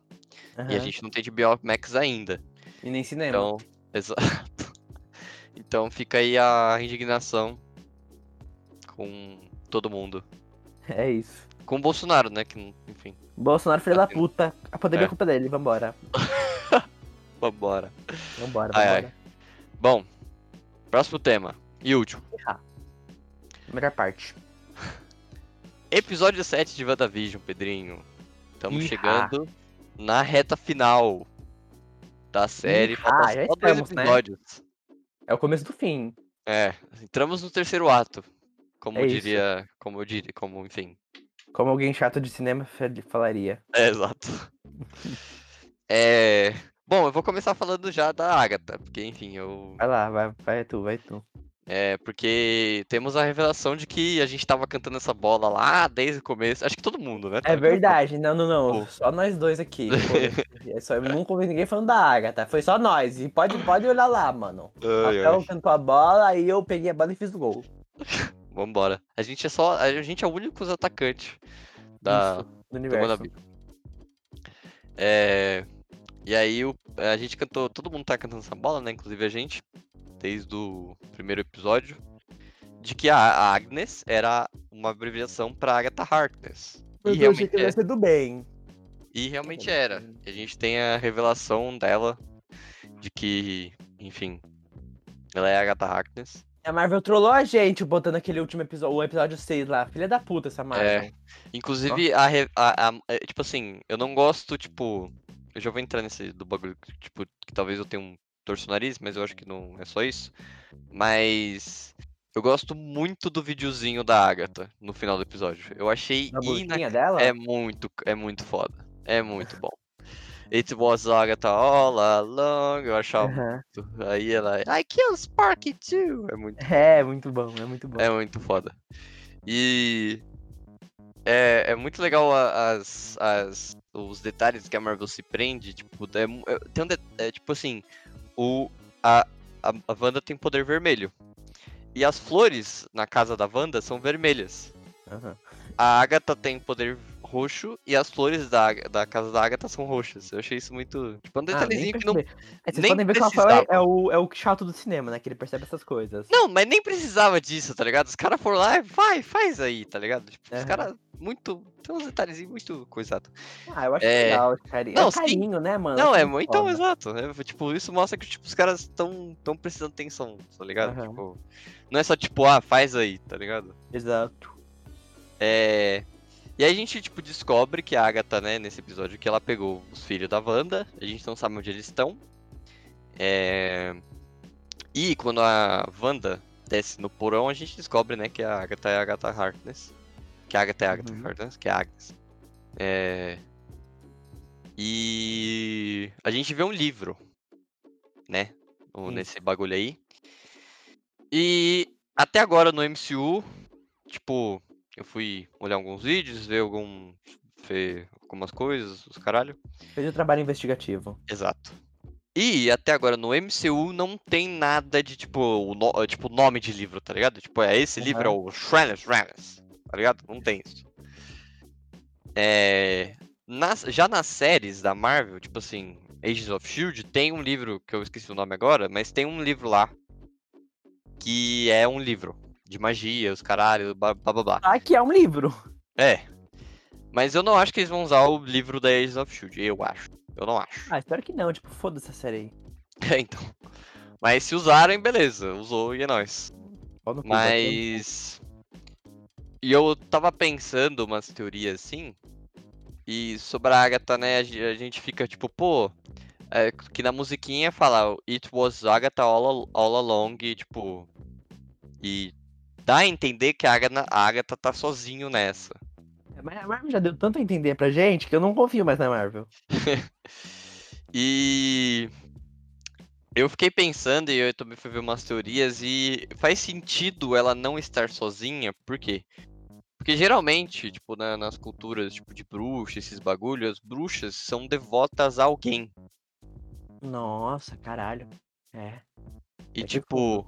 [0.68, 2.40] E a gente não tem HBO Max ainda.
[2.84, 3.28] E nem cinema.
[3.30, 3.56] Então,
[3.92, 4.22] exato.
[5.56, 7.58] Então fica aí a indignação
[8.94, 10.22] com todo mundo.
[10.96, 11.46] É isso.
[11.66, 12.44] Com o Bolsonaro, né?
[12.44, 14.54] Que, enfim, Bolsonaro, filho da puta.
[14.70, 15.06] A pandemia É.
[15.06, 15.48] é culpa dele.
[15.48, 15.94] Vambora.
[17.40, 17.92] vambora.
[18.38, 19.14] Vambora, Ai, vambora.
[19.80, 20.04] Bom,
[20.90, 21.54] próximo tema.
[21.82, 22.22] E último.
[23.72, 24.34] Melhor parte.
[25.90, 28.04] Episódio 7 de WandaVision, Pedrinho.
[28.54, 28.88] Estamos Ihá.
[28.88, 29.48] chegando
[29.96, 31.26] na reta final
[32.30, 32.96] da série.
[32.96, 34.02] Faltam já estamos, né?
[34.02, 34.40] episódios.
[35.26, 36.14] É o começo do fim.
[36.44, 38.22] É, entramos no terceiro ato.
[38.80, 39.14] Como É isso.
[39.16, 39.68] diria.
[39.78, 40.96] Como eu diria, como, enfim.
[41.52, 43.62] Como alguém chato de cinema fa- falaria.
[43.74, 44.28] É, exato.
[45.92, 46.52] É.
[46.86, 49.74] Bom, eu vou começar falando já da Agatha, porque enfim, eu.
[49.76, 51.20] Vai lá, vai, vai tu, vai tu.
[51.66, 56.18] É, porque temos a revelação de que a gente tava cantando essa bola lá desde
[56.18, 56.64] o começo.
[56.64, 57.40] Acho que todo mundo, né?
[57.44, 58.80] É verdade, não, não, não.
[58.84, 58.86] Pô.
[58.90, 59.88] Só nós dois aqui.
[60.72, 62.46] É só, eu nunca ouvi ninguém falando da Agatha.
[62.46, 63.18] Foi só nós.
[63.20, 64.70] E pode, pode olhar lá, mano.
[64.82, 65.44] Ai, Rafael ai.
[65.46, 67.64] cantou a bola, aí eu peguei a bola e fiz o gol.
[68.52, 69.00] Vambora.
[69.16, 69.76] A gente é só.
[69.78, 71.38] A gente é o único atacante
[72.02, 73.22] da, Isso, do universo.
[74.96, 75.64] É.
[76.26, 77.68] E aí o, a gente cantou.
[77.68, 78.90] Todo mundo tá cantando essa bola, né?
[78.90, 79.62] Inclusive a gente.
[80.18, 81.96] Desde o primeiro episódio.
[82.80, 86.82] De que a Agnes era uma abreviação pra Agatha Harkness.
[87.04, 88.46] E realmente, que é, ia ser do bem.
[89.14, 90.02] e realmente era.
[90.26, 92.18] A gente tem a revelação dela
[93.00, 94.40] de que, enfim,
[95.34, 96.44] ela é a Agatha Harkness.
[96.64, 99.86] A Marvel trollou a gente botando aquele último episódio, o episódio 6 lá.
[99.86, 100.86] Filha da puta essa Marvel.
[100.86, 101.12] É.
[101.54, 105.10] Inclusive, a, a- a- é, tipo assim, eu não gosto, tipo.
[105.54, 108.70] Eu já vou entrar nesse do bagulho, tipo, que talvez eu tenha um torço o
[108.70, 110.32] nariz, mas eu acho que não é só isso.
[110.92, 111.94] Mas.
[112.36, 115.74] Eu gosto muito do videozinho da Agatha no final do episódio.
[115.76, 117.20] Eu achei Na ina- boquinha dela?
[117.20, 118.72] É muito, é muito foda.
[119.04, 119.70] É muito bom.
[120.52, 122.84] It was Agatha all along.
[122.84, 124.04] Eu achava muito.
[124.08, 124.60] Aí ela.
[124.62, 126.26] I kill Sparky too.
[126.30, 128.00] É muito, É, muito bom, é muito bom.
[128.00, 128.74] é muito foda.
[129.46, 130.20] E.
[131.24, 135.72] É, é muito legal as, as, os detalhes que a Marvel se prende.
[135.72, 137.82] Tipo, é é- tem um de- é, tipo assim.
[138.36, 138.70] O,
[139.02, 139.26] a,
[139.62, 141.12] a, a Wanda tem poder vermelho.
[141.94, 144.72] E as flores na casa da Wanda são vermelhas.
[145.76, 146.96] A Agatha tem poder
[147.30, 150.32] roxo e as flores da, da casa da Agatha são roxas.
[150.32, 151.16] Eu achei isso muito.
[151.22, 152.18] Tipo, um Ah, detalhezinho que não.
[152.18, 152.24] É,
[152.72, 155.10] vocês nem podem ver que o Rafael é, é o, é o chato do cinema,
[155.10, 155.18] né?
[155.18, 156.26] Que ele percebe essas coisas.
[156.30, 158.08] Não, mas nem precisava disso, tá ligado?
[158.08, 160.30] Os caras foram lá e vai, faz aí, tá ligado?
[160.30, 160.66] Tipo, os Aham.
[160.66, 161.62] caras muito.
[161.82, 163.30] Tem uns detalhezinhos muito coisados.
[163.74, 164.24] Ah, eu acho É.
[164.24, 164.96] legal, carinho.
[164.96, 165.20] Não, é sim.
[165.20, 165.96] carinho, né, mano?
[165.98, 166.48] Não, é muito.
[166.48, 167.10] Então, exato.
[167.10, 170.90] É, tipo, isso mostra que tipo, os caras estão tão precisando de atenção, tá ligado?
[170.98, 171.08] Aham.
[171.08, 171.38] Tipo,
[171.90, 173.74] não é só tipo, ah, faz aí, tá ligado?
[173.92, 174.50] Exato.
[175.38, 176.04] É.
[176.60, 179.82] E aí a gente, tipo, descobre que a Agatha, né, nesse episódio, que ela pegou
[179.90, 182.18] os filhos da Wanda, a gente não sabe onde eles estão.
[183.18, 183.96] É...
[184.94, 188.98] E quando a Wanda desce no porão, a gente descobre, né, que a Agatha é
[188.98, 189.94] a Agatha Harkness.
[190.50, 191.26] Que a Agatha é a Agatha Uhum.
[191.26, 192.14] Harkness, que é a Agnes.
[192.76, 193.38] É...
[194.76, 197.16] E a gente vê um livro,
[198.28, 198.52] né,
[198.94, 199.10] Sim.
[199.12, 199.98] nesse bagulho aí.
[201.32, 203.42] E até agora no MCU,
[204.06, 204.62] tipo,
[205.00, 207.12] eu fui olhar alguns vídeos, ver algum.
[207.66, 209.56] ver algumas coisas, os caralho.
[209.94, 211.18] Fez o trabalho investigativo.
[211.28, 211.72] Exato.
[212.36, 216.72] E até agora no MCU não tem nada de tipo, o no- tipo nome de
[216.72, 217.40] livro, tá ligado?
[217.40, 220.22] Tipo, é esse livro é o Shredders Shredders, tá ligado?
[220.28, 220.84] Não tem isso.
[222.34, 227.80] É, nas- já nas séries da Marvel, tipo assim, Agents of Shield, tem um livro
[227.86, 229.90] que eu esqueci o nome agora, mas tem um livro lá
[231.18, 232.36] que é um livro
[232.70, 234.42] de magia, os caralho, blá blá blá.
[234.44, 234.60] blá.
[234.62, 235.52] Ah, que é um livro.
[235.98, 236.20] É.
[237.12, 239.76] Mas eu não acho que eles vão usar o livro da Agents of Shield, eu
[239.82, 240.08] acho.
[240.36, 240.86] Eu não acho.
[240.88, 241.52] Ah, espero que não.
[241.52, 242.52] Tipo, foda-se essa série aí.
[243.12, 243.40] É, então.
[244.20, 245.54] Mas se usarem, beleza.
[245.54, 246.52] Usou e é nóis.
[247.24, 248.40] Mas.
[249.62, 252.14] E eu tava pensando umas teorias assim.
[253.06, 254.38] E sobre a Agatha, né?
[254.38, 254.42] A
[254.74, 255.90] gente fica tipo, pô.
[256.50, 260.36] é, que na musiquinha fala It was Agatha all, all along.
[260.42, 261.08] E, tipo.
[262.02, 262.34] E
[262.90, 265.72] dá a entender que a Agatha, a Agatha tá sozinho nessa.
[266.42, 268.98] Mas a Marvel já deu tanto a entender pra gente que eu não confio mais
[268.98, 269.46] na Marvel.
[271.12, 272.08] E
[273.34, 277.76] eu fiquei pensando e eu também fui ver umas teorias e faz sentido ela não
[277.76, 279.24] estar sozinha, por quê?
[279.98, 285.40] Porque geralmente, tipo, na- nas culturas tipo de bruxa, esses bagulhos, as bruxas são devotas
[285.40, 285.90] a alguém.
[287.02, 288.28] Nossa, caralho.
[288.72, 289.00] É.
[289.74, 290.46] E É que tipo.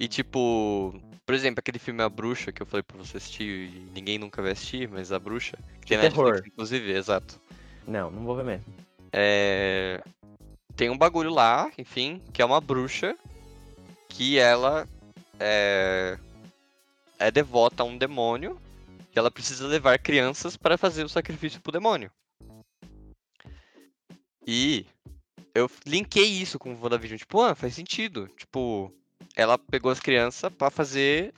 [0.00, 0.98] E tipo.
[1.26, 4.42] Por exemplo, aquele filme A Bruxa que eu falei pra você assistir e ninguém nunca
[4.42, 5.56] vai assistir, mas A Bruxa.
[5.82, 6.30] Que tem na terror.
[6.30, 7.40] Netflix, inclusive, exato.
[7.86, 8.64] Não, não vou ver mesmo.
[9.12, 10.02] É,
[10.74, 13.16] Tem um bagulho lá, enfim, que é uma bruxa
[14.08, 14.88] que ela
[15.38, 16.18] é,
[17.18, 18.60] é devota a um demônio
[19.14, 22.10] e ela precisa levar crianças para fazer o sacrifício pro demônio.
[24.46, 24.86] E
[25.54, 28.28] eu linkei isso com o WandaVision, tipo, ah, faz sentido.
[28.36, 28.92] Tipo,
[29.36, 31.32] ela pegou as crianças pra fazer.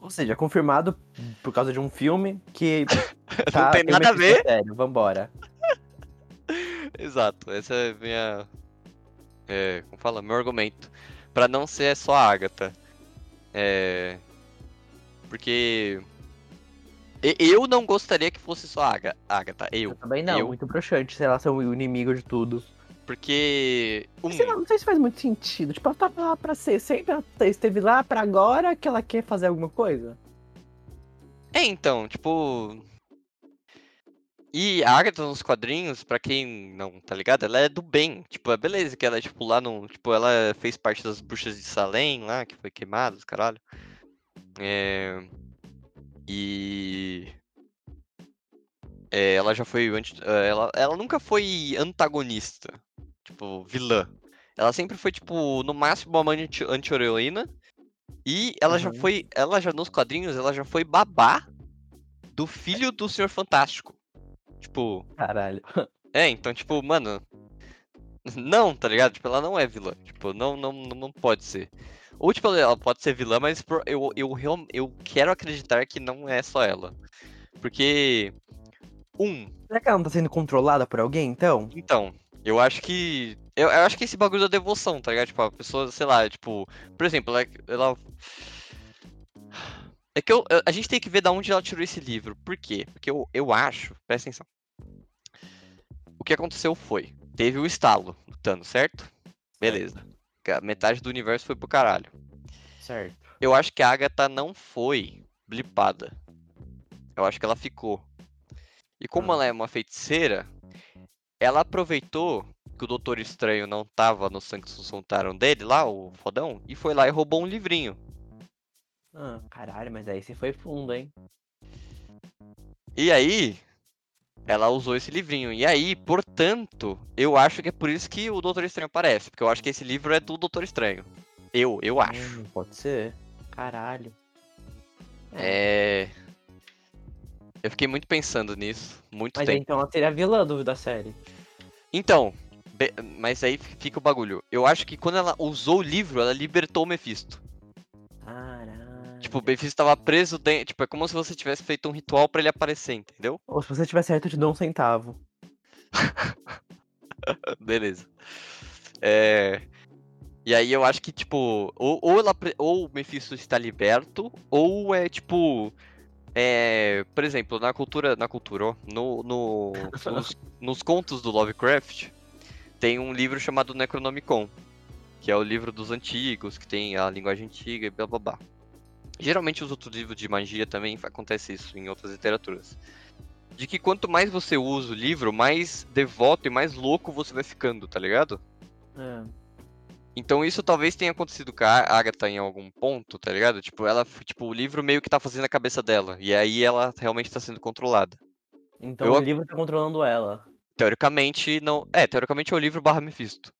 [0.00, 0.96] Ou seja, confirmado
[1.42, 2.84] por causa de um filme que.
[3.38, 4.42] Não tá- tem uma nada a ver.
[4.42, 5.30] Sério, vambora.
[6.98, 8.46] Exato, essa é minha.
[9.48, 10.22] É, como fala?
[10.22, 10.90] Meu argumento.
[11.34, 12.72] Pra não ser só a Agatha.
[13.52, 14.16] É.
[15.28, 16.00] Porque.
[17.38, 19.96] Eu não gostaria que fosse só a Aga- Agatha, Eu eu.
[19.96, 22.62] também não, eu- muito broxante, sei lá, são o inimigo de tudo.
[23.06, 24.08] Porque.
[24.22, 25.72] Um, Sei lá, não sei se faz muito sentido.
[25.72, 29.22] Tipo, ela tava lá pra ser, sempre ela esteve lá pra agora que ela quer
[29.22, 30.18] fazer alguma coisa.
[31.52, 32.76] É, então, tipo.
[34.52, 38.24] E a Agatha nos quadrinhos, pra quem não tá ligado, ela é do bem.
[38.28, 39.86] Tipo, é beleza que ela é, tipo, lá no.
[39.86, 43.60] Tipo, ela fez parte das bruxas de Salem lá, que foi queimada, caralho.
[44.58, 45.22] É.
[46.26, 47.28] E.
[49.10, 49.88] É, ela já foi.
[50.48, 52.72] Ela, ela nunca foi antagonista.
[53.26, 54.08] Tipo, vilã.
[54.56, 57.48] Ela sempre foi, tipo, no máximo uma anti- anti-heroína.
[58.24, 58.94] E ela já Uhum.
[58.94, 59.26] foi.
[59.34, 61.46] Ela já nos quadrinhos, ela já foi babá
[62.34, 63.94] do filho do Senhor Fantástico.
[64.60, 65.60] Tipo, Caralho.
[66.14, 67.20] é, então, tipo, mano.
[68.34, 69.12] Não, tá ligado?
[69.12, 69.92] Tipo, ela não é vilã.
[70.04, 71.70] Tipo, não, não, não não pode ser.
[72.18, 76.28] Ou, tipo, ela pode ser vilã, mas eu, eu, real- eu quero acreditar que não
[76.28, 76.94] é só ela.
[77.60, 78.32] Porque.
[79.18, 81.68] Um, Será que ela não tá sendo controlada por alguém, então?
[81.74, 82.12] então,
[82.46, 83.36] eu acho que.
[83.56, 85.26] Eu, eu acho que esse bagulho da devoção, tá ligado?
[85.26, 86.66] Tipo, a pessoa, sei lá, tipo.
[86.96, 87.46] Por exemplo, ela.
[87.66, 87.96] ela...
[90.14, 92.36] É que eu, a gente tem que ver da onde ela tirou esse livro.
[92.36, 92.86] Por quê?
[92.92, 93.94] Porque eu, eu acho.
[94.06, 94.46] Presta atenção.
[96.18, 99.06] O que aconteceu foi, teve o estalo do Thanos, certo?
[99.60, 100.06] Beleza.
[100.62, 102.10] Metade do universo foi pro caralho.
[102.80, 103.16] Certo.
[103.40, 106.16] Eu acho que a Agatha não foi blipada.
[107.14, 108.02] Eu acho que ela ficou.
[109.00, 109.34] E como Ah.
[109.34, 110.46] ela é uma feiticeira,
[111.40, 112.46] ela aproveitou
[112.78, 116.94] que o Doutor Estranho não tava no sangue Sontaram dele lá, o fodão, e foi
[116.94, 117.96] lá e roubou um livrinho.
[119.14, 121.10] Ah, caralho, mas aí você foi fundo, hein?
[122.94, 123.58] E aí,
[124.46, 125.52] ela usou esse livrinho.
[125.52, 129.30] E aí, portanto, eu acho que é por isso que o Doutor Estranho aparece.
[129.30, 131.04] Porque eu acho que esse livro é do Doutor Estranho.
[131.52, 132.20] Eu, eu acho.
[132.38, 133.14] Hum, pode ser.
[133.50, 134.12] Caralho.
[135.32, 136.08] É.
[137.66, 139.60] Eu fiquei muito pensando nisso, muito Mas tempo.
[139.60, 141.12] então ela seria a vilã do, da série.
[141.92, 142.32] Então,
[142.74, 144.40] be- mas aí fica o bagulho.
[144.52, 147.42] Eu acho que quando ela usou o livro, ela libertou o Mephisto.
[148.24, 149.18] Caralho.
[149.18, 150.66] Tipo, o Mephisto tava preso dentro.
[150.66, 153.40] Tipo, é como se você tivesse feito um ritual pra ele aparecer, entendeu?
[153.48, 155.16] Ou se você tiver certo, eu te dou um centavo.
[157.58, 158.06] Beleza.
[159.02, 159.60] É.
[160.44, 164.32] E aí eu acho que, tipo, ou, ou, ela, pre- ou o Mephisto está liberto,
[164.48, 165.72] ou é tipo.
[166.38, 168.14] É, por exemplo, na cultura.
[168.14, 169.72] Na cultura, ó, no, no,
[170.12, 172.10] nos, nos contos do Lovecraft,
[172.78, 174.46] tem um livro chamado Necronomicon,
[175.22, 178.38] que é o livro dos antigos, que tem a linguagem antiga e blá blá blá.
[179.18, 182.76] Geralmente os outros livros de magia também acontece isso em outras literaturas.
[183.56, 187.44] De que quanto mais você usa o livro, mais devoto e mais louco você vai
[187.44, 188.38] ficando, tá ligado?
[188.94, 189.24] É.
[190.16, 193.60] Então isso talvez tenha acontecido com a Agatha em algum ponto, tá ligado?
[193.60, 196.16] Tipo, ela, tipo, o livro meio que tá fazendo a cabeça dela.
[196.18, 198.16] E aí ela realmente tá sendo controlada.
[198.80, 200.42] Então Eu- o livro tá controlando ela.
[200.74, 201.86] Teoricamente, não.
[201.92, 203.52] É, teoricamente é o livro barra Mephisto.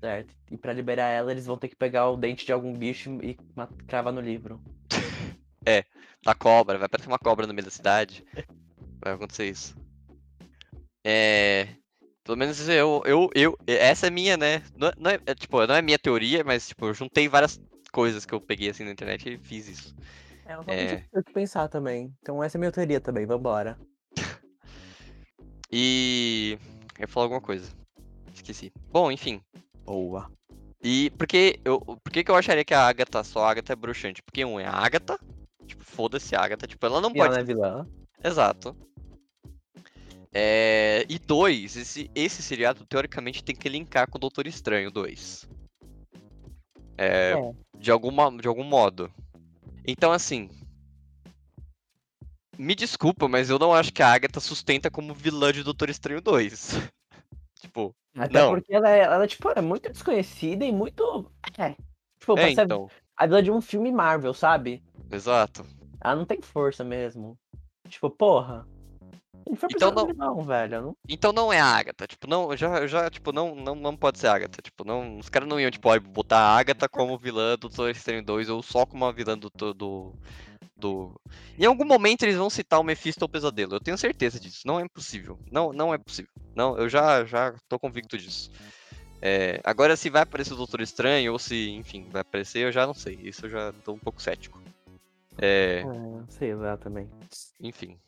[0.00, 0.34] Certo.
[0.50, 3.36] E pra liberar ela, eles vão ter que pegar o dente de algum bicho e
[3.86, 4.60] cravar no livro.
[6.24, 8.24] Da cobra, vai aparecer uma cobra no meio da cidade.
[9.04, 9.76] Vai acontecer isso.
[11.04, 11.68] É.
[12.24, 13.58] Pelo menos eu, eu, eu.
[13.66, 14.62] Essa é minha, né?
[14.76, 17.60] Não, é- não é, é, tipo, não é minha teoria, mas tipo, eu juntei várias
[17.92, 19.94] coisas que eu peguei assim na internet e fiz isso.
[20.46, 21.04] É, eu É.
[21.12, 22.14] o que pensar também.
[22.22, 23.78] Então essa é a minha teoria também, vambora.
[25.70, 26.58] E.
[26.96, 27.70] Eu ia falar alguma coisa.
[28.32, 28.72] Esqueci.
[28.90, 29.40] Bom, enfim.
[29.84, 30.30] Boa.
[30.82, 33.72] E por que eu, por que, que eu acharia que a Agatha, só a Agatha
[33.72, 34.22] é bruxante?
[34.22, 35.18] Porque um é a Agatha,
[35.66, 37.86] tipo, foda-se a Agatha, tipo, ela não E ela pode não é vilã?
[38.22, 38.76] Exato.
[40.36, 45.48] É, E dois, esse, esse seriado teoricamente tem que linkar com o Doutor Estranho 2.
[46.98, 47.78] É, É.
[47.78, 49.10] De, alguma, de algum modo.
[49.86, 50.50] Então, assim.
[52.58, 56.20] Me desculpa, mas eu não acho que a Agatha sustenta como vilã de Doutor Estranho
[56.20, 56.70] 2.
[57.60, 58.50] tipo, Até Não.
[58.54, 61.30] porque ela é, ela, tipo, é muito desconhecida e muito.
[61.58, 61.76] É.
[62.18, 62.88] Tipo, é, então.
[63.16, 64.82] a vilã de um filme Marvel, sabe?
[65.10, 65.64] Exato.
[66.00, 67.38] Ela não tem força mesmo.
[67.88, 68.66] Tipo, porra.
[69.46, 70.82] Ele foi Então não- não, velho.
[70.82, 70.96] Não...
[71.08, 74.28] Então não é a Agatha, tipo, não, já, já, tipo, não, não, não pode ser
[74.28, 77.68] a Agatha, tipo, não, os caras não iam, tipo, botar a Agatha como vilã do
[77.68, 80.12] Doutor Estranho 2 ou só como uma vilã do, do, do,
[80.76, 81.20] do-
[81.58, 84.62] Em algum momento eles vão citar o Mephisto ou o Pesadelo, eu tenho certeza disso,
[84.66, 88.50] não é impossível, não, não é possível, não, eu já, já tô convicto disso.
[89.20, 92.86] É, agora se vai aparecer o Doutor Estranho ou se, enfim, vai aparecer, eu já
[92.86, 94.60] não sei, isso eu já tô um pouco cético.
[95.38, 97.08] É, É, sei lá também.
[97.60, 97.98] enfim.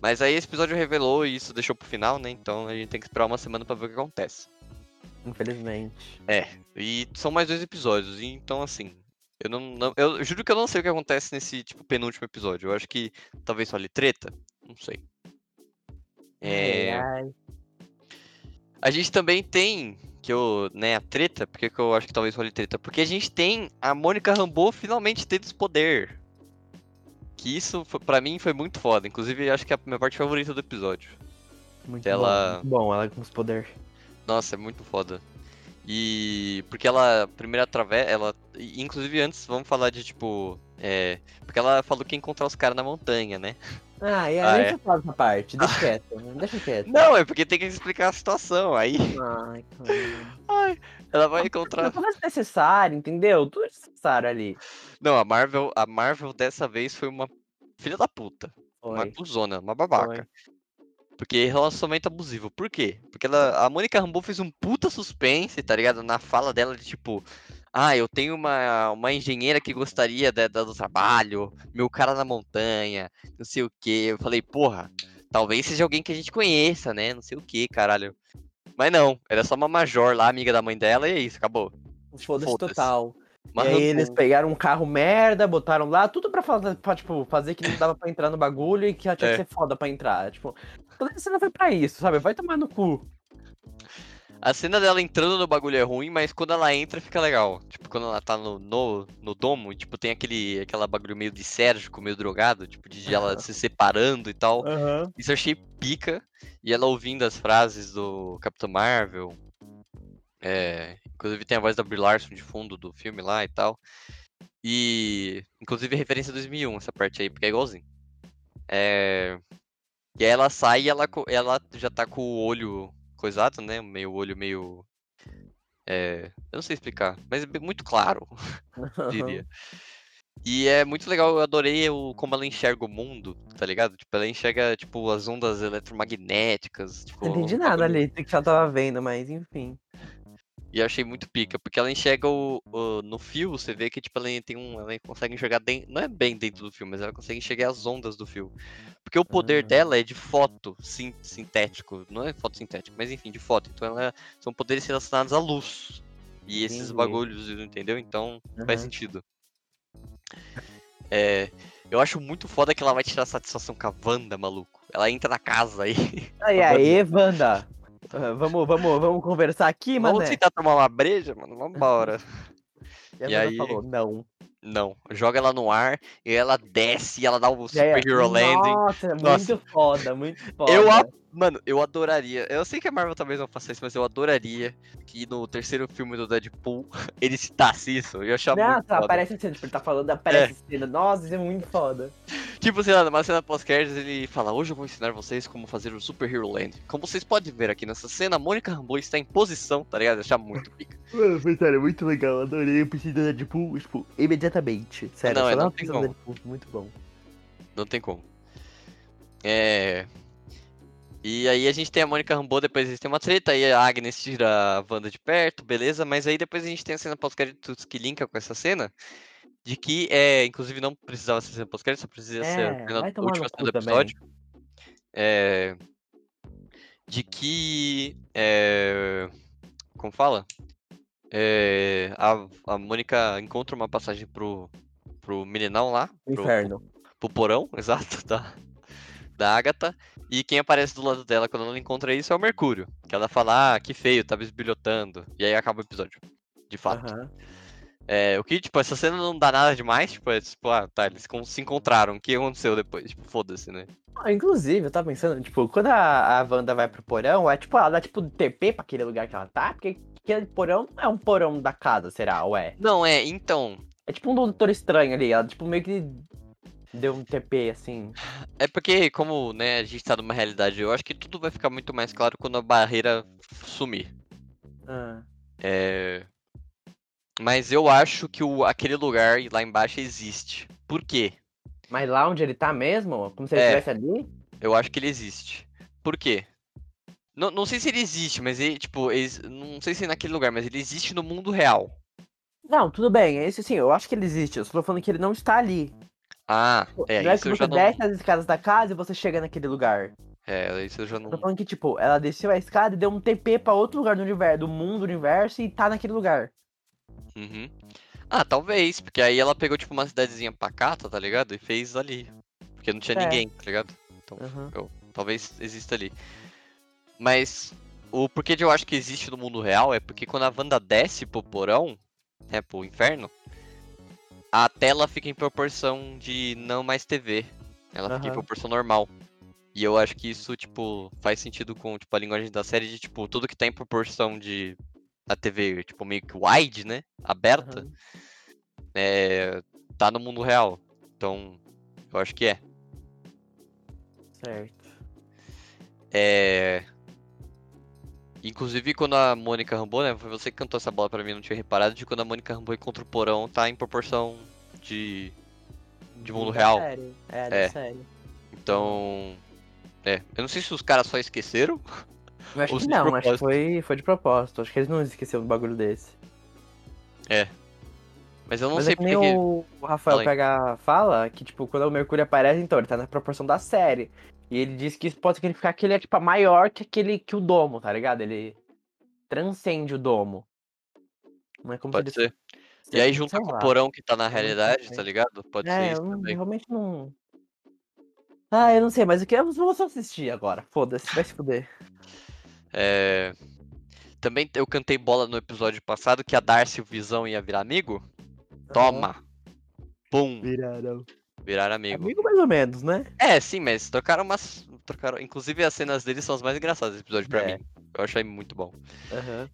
[0.00, 2.30] Mas aí esse episódio revelou e isso deixou pro final, né?
[2.30, 4.46] Então a gente tem que esperar uma semana pra ver o que acontece.
[5.26, 5.94] Infelizmente.
[6.76, 8.94] E são mais dois episódios, então assim.
[9.42, 12.24] Eu não, não- Eu juro que eu não sei o que acontece nesse tipo, penúltimo
[12.24, 12.68] episódio.
[12.70, 13.12] Eu acho que
[13.44, 14.32] talvez role treta.
[14.62, 15.00] Não sei.
[16.40, 17.30] É, ai.
[18.80, 19.98] A gente também tem.
[20.20, 22.78] Que eu, né, a treta, porque que eu acho que talvez role treta?
[22.78, 26.20] Porque a gente tem a Mônica Rambeau finalmente tendo esse poder.
[27.38, 29.06] Que isso, pra mim, foi muito foda.
[29.08, 31.08] Inclusive, acho que é a minha parte favorita do episódio.
[31.86, 32.68] Muito ela- bom.
[32.68, 33.66] muito Bom, ela com os poderes.
[34.26, 35.22] Nossa, é muito foda.
[35.86, 41.82] E porque ela primeiro atravessa, ela inclusive antes vamos falar de tipo, é, porque ela
[41.82, 43.56] falou que ia encontrar os caras na montanha, né?
[44.00, 44.62] Ah, e Ah, aí é.
[44.62, 45.56] deixa eu falar essa parte.
[45.56, 46.16] Deixa quieto.
[46.36, 46.86] Deixa quieto.
[46.86, 48.74] Não, é porque tem que explicar a situação.
[48.76, 50.78] Aí Ai, cara.
[51.12, 51.90] ela vai encontrar.
[51.90, 53.46] Tudo desnecessário, entendeu?
[53.46, 54.56] Tudo desnecessário ali.
[55.00, 57.28] Não, a Marvel, a Marvel dessa vez foi uma
[57.76, 59.10] filha da puta, uma Foi.
[59.12, 60.28] cuzona, uma babaca.
[61.16, 62.48] Porque relacionamento abusivo.
[62.48, 63.00] Por quê?
[63.10, 66.00] Porque ela, a Mônica Rambeau fez um puta suspense, tá ligado?
[66.04, 67.24] Na fala dela de tipo,
[67.72, 72.24] ah, eu tenho uma, uma engenheira que gostaria da- da- do trabalho, meu cara na
[72.24, 74.08] montanha, não sei o quê.
[74.10, 74.90] Eu falei, porra,
[75.30, 77.14] talvez seja alguém que a gente conheça, né?
[77.14, 78.14] Não sei o quê, caralho.
[78.76, 81.72] Mas não, era só uma major lá, amiga da mãe dela, e é isso, acabou.
[82.16, 82.74] Foda-se Foda-se.
[82.74, 83.14] total.
[83.54, 87.54] E aí eles pegaram um carro merda, botaram lá, tudo pra, fazer, pra tipo, fazer
[87.54, 89.36] que não dava pra entrar no bagulho e que já tinha é.
[89.36, 90.30] que ser foda pra entrar.
[90.30, 90.54] Tipo,
[90.98, 92.18] toda cena foi pra isso, sabe?
[92.18, 93.08] Vai tomar no cu.
[94.40, 97.60] A cena dela entrando no bagulho é ruim, mas quando ela entra fica legal.
[97.68, 101.42] Tipo, quando ela tá no, no, no domo, tipo, tem aquele aquela bagulho meio de
[101.42, 104.60] Sérgio, meio drogado, tipo, de ela se separando e tal.
[104.60, 105.12] Uhum.
[105.18, 106.22] Isso eu achei pica.
[106.62, 109.36] E ela ouvindo as frases do Capitão Marvel.
[110.40, 113.78] É, inclusive tem a voz da Brie Larson de fundo do filme lá e tal.
[114.62, 117.84] E inclusive referência a 2001 essa parte aí, porque é igualzinho.
[118.68, 119.38] É,
[120.18, 123.82] e aí ela sai e ela, ela já tá com o olho coisado, né?
[123.82, 124.84] Meio olho meio.
[125.86, 128.26] É, eu não sei explicar, mas é muito claro,
[129.10, 129.46] diria.
[130.44, 133.96] E é muito legal, eu adorei o, como ela enxerga o mundo, tá ligado?
[133.96, 137.04] Tipo, ela enxerga, tipo, as ondas eletromagnéticas.
[137.04, 139.76] Tipo, não entendi nada ali que ela tava vendo, mas enfim.
[140.70, 144.02] E eu achei muito pica, porque ela enxerga o, o, no fio, você vê que
[144.02, 144.78] tipo, ela tem um.
[144.78, 145.90] Ela consegue enxergar dentro.
[145.90, 148.52] Não é bem dentro do fio, mas ela consegue enxergar as ondas do fio.
[149.02, 149.66] Porque o poder ah.
[149.66, 152.06] dela é de foto sim, sintético.
[152.10, 153.70] Não é foto sintético, mas enfim, de foto.
[153.74, 156.02] Então ela, são poderes relacionados à luz.
[156.46, 156.94] E esses Entendi.
[156.94, 157.98] bagulhos, entendeu?
[157.98, 158.66] Então uhum.
[158.66, 159.24] faz sentido.
[161.10, 161.50] É,
[161.90, 164.80] eu acho muito foda que ela vai tirar satisfação com a Wanda, maluco.
[164.92, 165.94] Ela entra na casa aí.
[166.42, 167.66] Aí, aí, Wanda.
[168.06, 170.14] Uh, vamos, vamos, vamos conversar aqui, mano.
[170.14, 171.56] Vamos tentar tomar uma breja, mano?
[171.56, 172.18] Vambora.
[173.20, 174.24] e, e aí falou, não.
[174.60, 178.72] Não, joga ela no ar e ela desce e ela dá o Super Hero Landing.
[178.72, 180.72] Nossa, é Nossa, muito foda, muito foda.
[180.72, 180.84] Eu,
[181.32, 182.46] mano, eu adoraria.
[182.50, 184.74] Eu sei que a Marvel talvez não faça isso, mas eu adoraria
[185.06, 186.86] que no terceiro filme do Deadpool
[187.20, 188.22] ele citasse isso.
[188.22, 189.04] Eu achar Nossa, muito foda.
[189.04, 190.70] aparece assim, tipo, ele tá falando, aparece é.
[190.70, 190.86] cena.
[190.86, 192.10] Nossa, isso é muito foda.
[192.58, 195.94] Tipo, sei lá, numa cena pós-créditos ele fala: Hoje eu vou ensinar vocês como fazer
[195.94, 196.72] o Super Hero Land.
[196.88, 200.16] Como vocês podem ver aqui nessa cena, a Mônica Rambeau está em posição, tá ligado?
[200.16, 200.98] Eu achar muito pica.
[201.14, 202.42] Mano, foi sério, muito legal.
[202.42, 205.08] Adorei o preciso do Deadpool, tipo, imediatamente.
[205.14, 206.00] Sério, não, é, não tem como.
[206.00, 206.88] Deadpool, muito bom.
[207.76, 208.24] Não tem como.
[209.44, 210.06] É.
[211.22, 213.80] E aí a gente tem a Mônica Rambeau, depois eles têm uma treta, aí a
[213.80, 216.04] Agnes tira a Wanda de perto, beleza?
[216.04, 218.92] Mas aí depois a gente tem a cena pós-créditos que linka com essa cena,
[219.64, 223.70] de que, é, inclusive, não precisava ser pós-crédito, só precisa é, ser na última cena
[223.70, 224.16] do episódio.
[225.12, 225.76] É,
[227.08, 228.16] de que.
[228.34, 229.28] É,
[229.96, 230.46] como fala?
[231.30, 234.70] É, a, a Mônica encontra uma passagem pro,
[235.20, 236.08] pro meninão lá.
[236.26, 236.80] Inferno.
[236.80, 238.54] Pro, pro porão, exato, da,
[239.36, 239.94] da Agatha.
[240.30, 242.86] E quem aparece do lado dela quando ela encontra isso é o Mercúrio.
[243.08, 245.24] Que ela fala, ah, que feio, tava esbilhotando.
[245.38, 246.20] E aí acaba o episódio.
[246.68, 247.14] De fato.
[247.14, 247.28] Uhum.
[248.10, 251.06] É, o que, tipo, essa cena não dá nada demais, tipo, é tipo, ah, tá,
[251.06, 253.10] eles se encontraram, o que aconteceu depois?
[253.10, 253.86] Tipo, foda-se, né?
[254.16, 257.76] Ah, inclusive, eu tava pensando, tipo, quando a, a Wanda vai pro porão, é tipo,
[257.76, 261.06] ela dá tipo TP pra aquele lugar que ela tá, porque aquele porão não é
[261.06, 262.74] um porão da casa, será, ou é?
[262.80, 263.76] Não, é, então.
[264.06, 266.10] É tipo um doutor estranho ali, ela tipo meio que
[266.92, 268.12] deu um TP, assim.
[268.58, 271.70] É porque, como, né, a gente tá numa realidade, eu acho que tudo vai ficar
[271.70, 273.24] muito mais claro quando a barreira
[273.64, 274.14] sumir.
[274.86, 275.22] Ah.
[275.58, 276.24] É.
[277.40, 280.68] Mas eu acho que o, aquele lugar lá embaixo existe.
[280.86, 281.32] Por quê?
[281.88, 283.30] Mas lá onde ele tá mesmo?
[283.32, 284.28] Como se ele é, estivesse ali?
[284.60, 285.68] Eu acho que ele existe.
[286.02, 286.44] Por quê?
[287.36, 290.32] Não, não sei se ele existe, mas ele, tipo, ele, não sei se é naquele
[290.32, 291.96] lugar, mas ele existe no mundo real.
[292.68, 293.38] Não, tudo bem.
[293.38, 294.58] Esse sim, eu acho que ele existe.
[294.58, 295.92] Eu só tô falando que ele não está ali.
[296.48, 299.68] Ah, é, não é que você desce as escadas da casa e você chega naquele
[299.68, 300.12] lugar.
[300.46, 301.26] É, isso eu já não.
[301.26, 303.98] Eu tô falando que, tipo, ela desceu a escada e deu um TP pra outro
[303.98, 306.50] lugar do universo, do mundo, do universo, e tá naquele lugar.
[307.36, 307.68] Uhum.
[308.30, 311.54] Ah, talvez, porque aí ela pegou, tipo, uma cidadezinha pacata, tá ligado?
[311.54, 312.32] E fez ali.
[312.76, 313.24] Porque não tinha é.
[313.24, 313.94] ninguém, tá ligado?
[314.24, 314.70] Então, uhum.
[314.74, 316.10] eu, talvez exista ali.
[317.18, 317.74] Mas
[318.10, 320.80] o porquê de eu acho que existe no mundo real é porque quando a Wanda
[320.80, 321.98] desce pro porão,
[322.50, 323.30] né, pro inferno,
[324.50, 327.44] a tela fica em proporção de não mais TV.
[327.92, 328.16] Ela uhum.
[328.16, 329.08] fica em proporção normal.
[329.74, 332.98] E eu acho que isso, tipo, faz sentido com, tipo, a linguagem da série de,
[332.98, 334.76] tipo, tudo que tá em proporção de
[335.28, 337.04] a TV, tipo, meio que wide, né?
[337.22, 337.92] Aberta, uhum.
[338.94, 339.62] é,
[339.96, 340.80] tá no mundo real.
[341.16, 341.58] Então,
[342.12, 342.58] eu acho que é.
[344.42, 344.88] Certo.
[346.10, 346.84] É.
[348.42, 350.16] Inclusive, quando a Mônica Rambo, né?
[350.16, 352.54] Foi você que cantou essa bola pra mim, não tinha reparado, de quando a Mônica
[352.54, 354.36] Rambo contra o porão tá em proporção
[354.80, 355.32] de.
[356.16, 356.78] de mundo é real.
[356.78, 357.14] Sério.
[357.28, 357.68] É, é.
[357.68, 358.06] sério.
[358.52, 359.34] Então.
[360.04, 360.22] É.
[360.36, 361.80] Eu não sei se os caras só esqueceram
[362.54, 364.62] eu acho que não, acho que foi, foi de propósito.
[364.62, 366.10] Acho que eles não esqueceram um bagulho desse.
[367.28, 367.46] É.
[368.46, 369.16] Mas eu não Mas sei é porque.
[369.16, 373.44] O Rafael pega, fala que, tipo, quando o Mercúrio aparece, então, ele tá na proporção
[373.44, 374.10] da série.
[374.50, 377.36] E ele diz que isso pode significar que ele é, tipo, maior que aquele que
[377.36, 378.22] o domo, tá ligado?
[378.22, 378.56] Ele
[379.28, 380.46] transcende o domo.
[381.62, 382.36] Não é como pode se ele ser.
[382.92, 385.44] E aí Sei junta com o porão que tá na realidade, tá ligado?
[385.44, 386.34] Pode ser É, isso eu também.
[386.34, 387.12] realmente não.
[388.50, 390.62] Ah, eu não sei, mas o que eu vou só assistir agora.
[390.70, 391.68] Foda-se, vai se fuder.
[392.72, 393.34] É,
[394.20, 398.02] Também eu cantei bola no episódio passado que a Darcy o Visão ia virar amigo.
[398.72, 399.22] Toma!
[400.10, 400.40] Pum!
[400.40, 401.04] Viraram.
[401.48, 402.02] Viraram amigo.
[402.04, 403.06] Amigo mais ou menos, né?
[403.18, 404.68] É, sim, mas trocaram umas.
[404.84, 405.18] Trocaram...
[405.18, 407.56] Inclusive as cenas deles são as mais engraçadas desse episódio pra É.
[407.56, 407.64] mim.
[407.96, 408.70] Eu achei muito bom.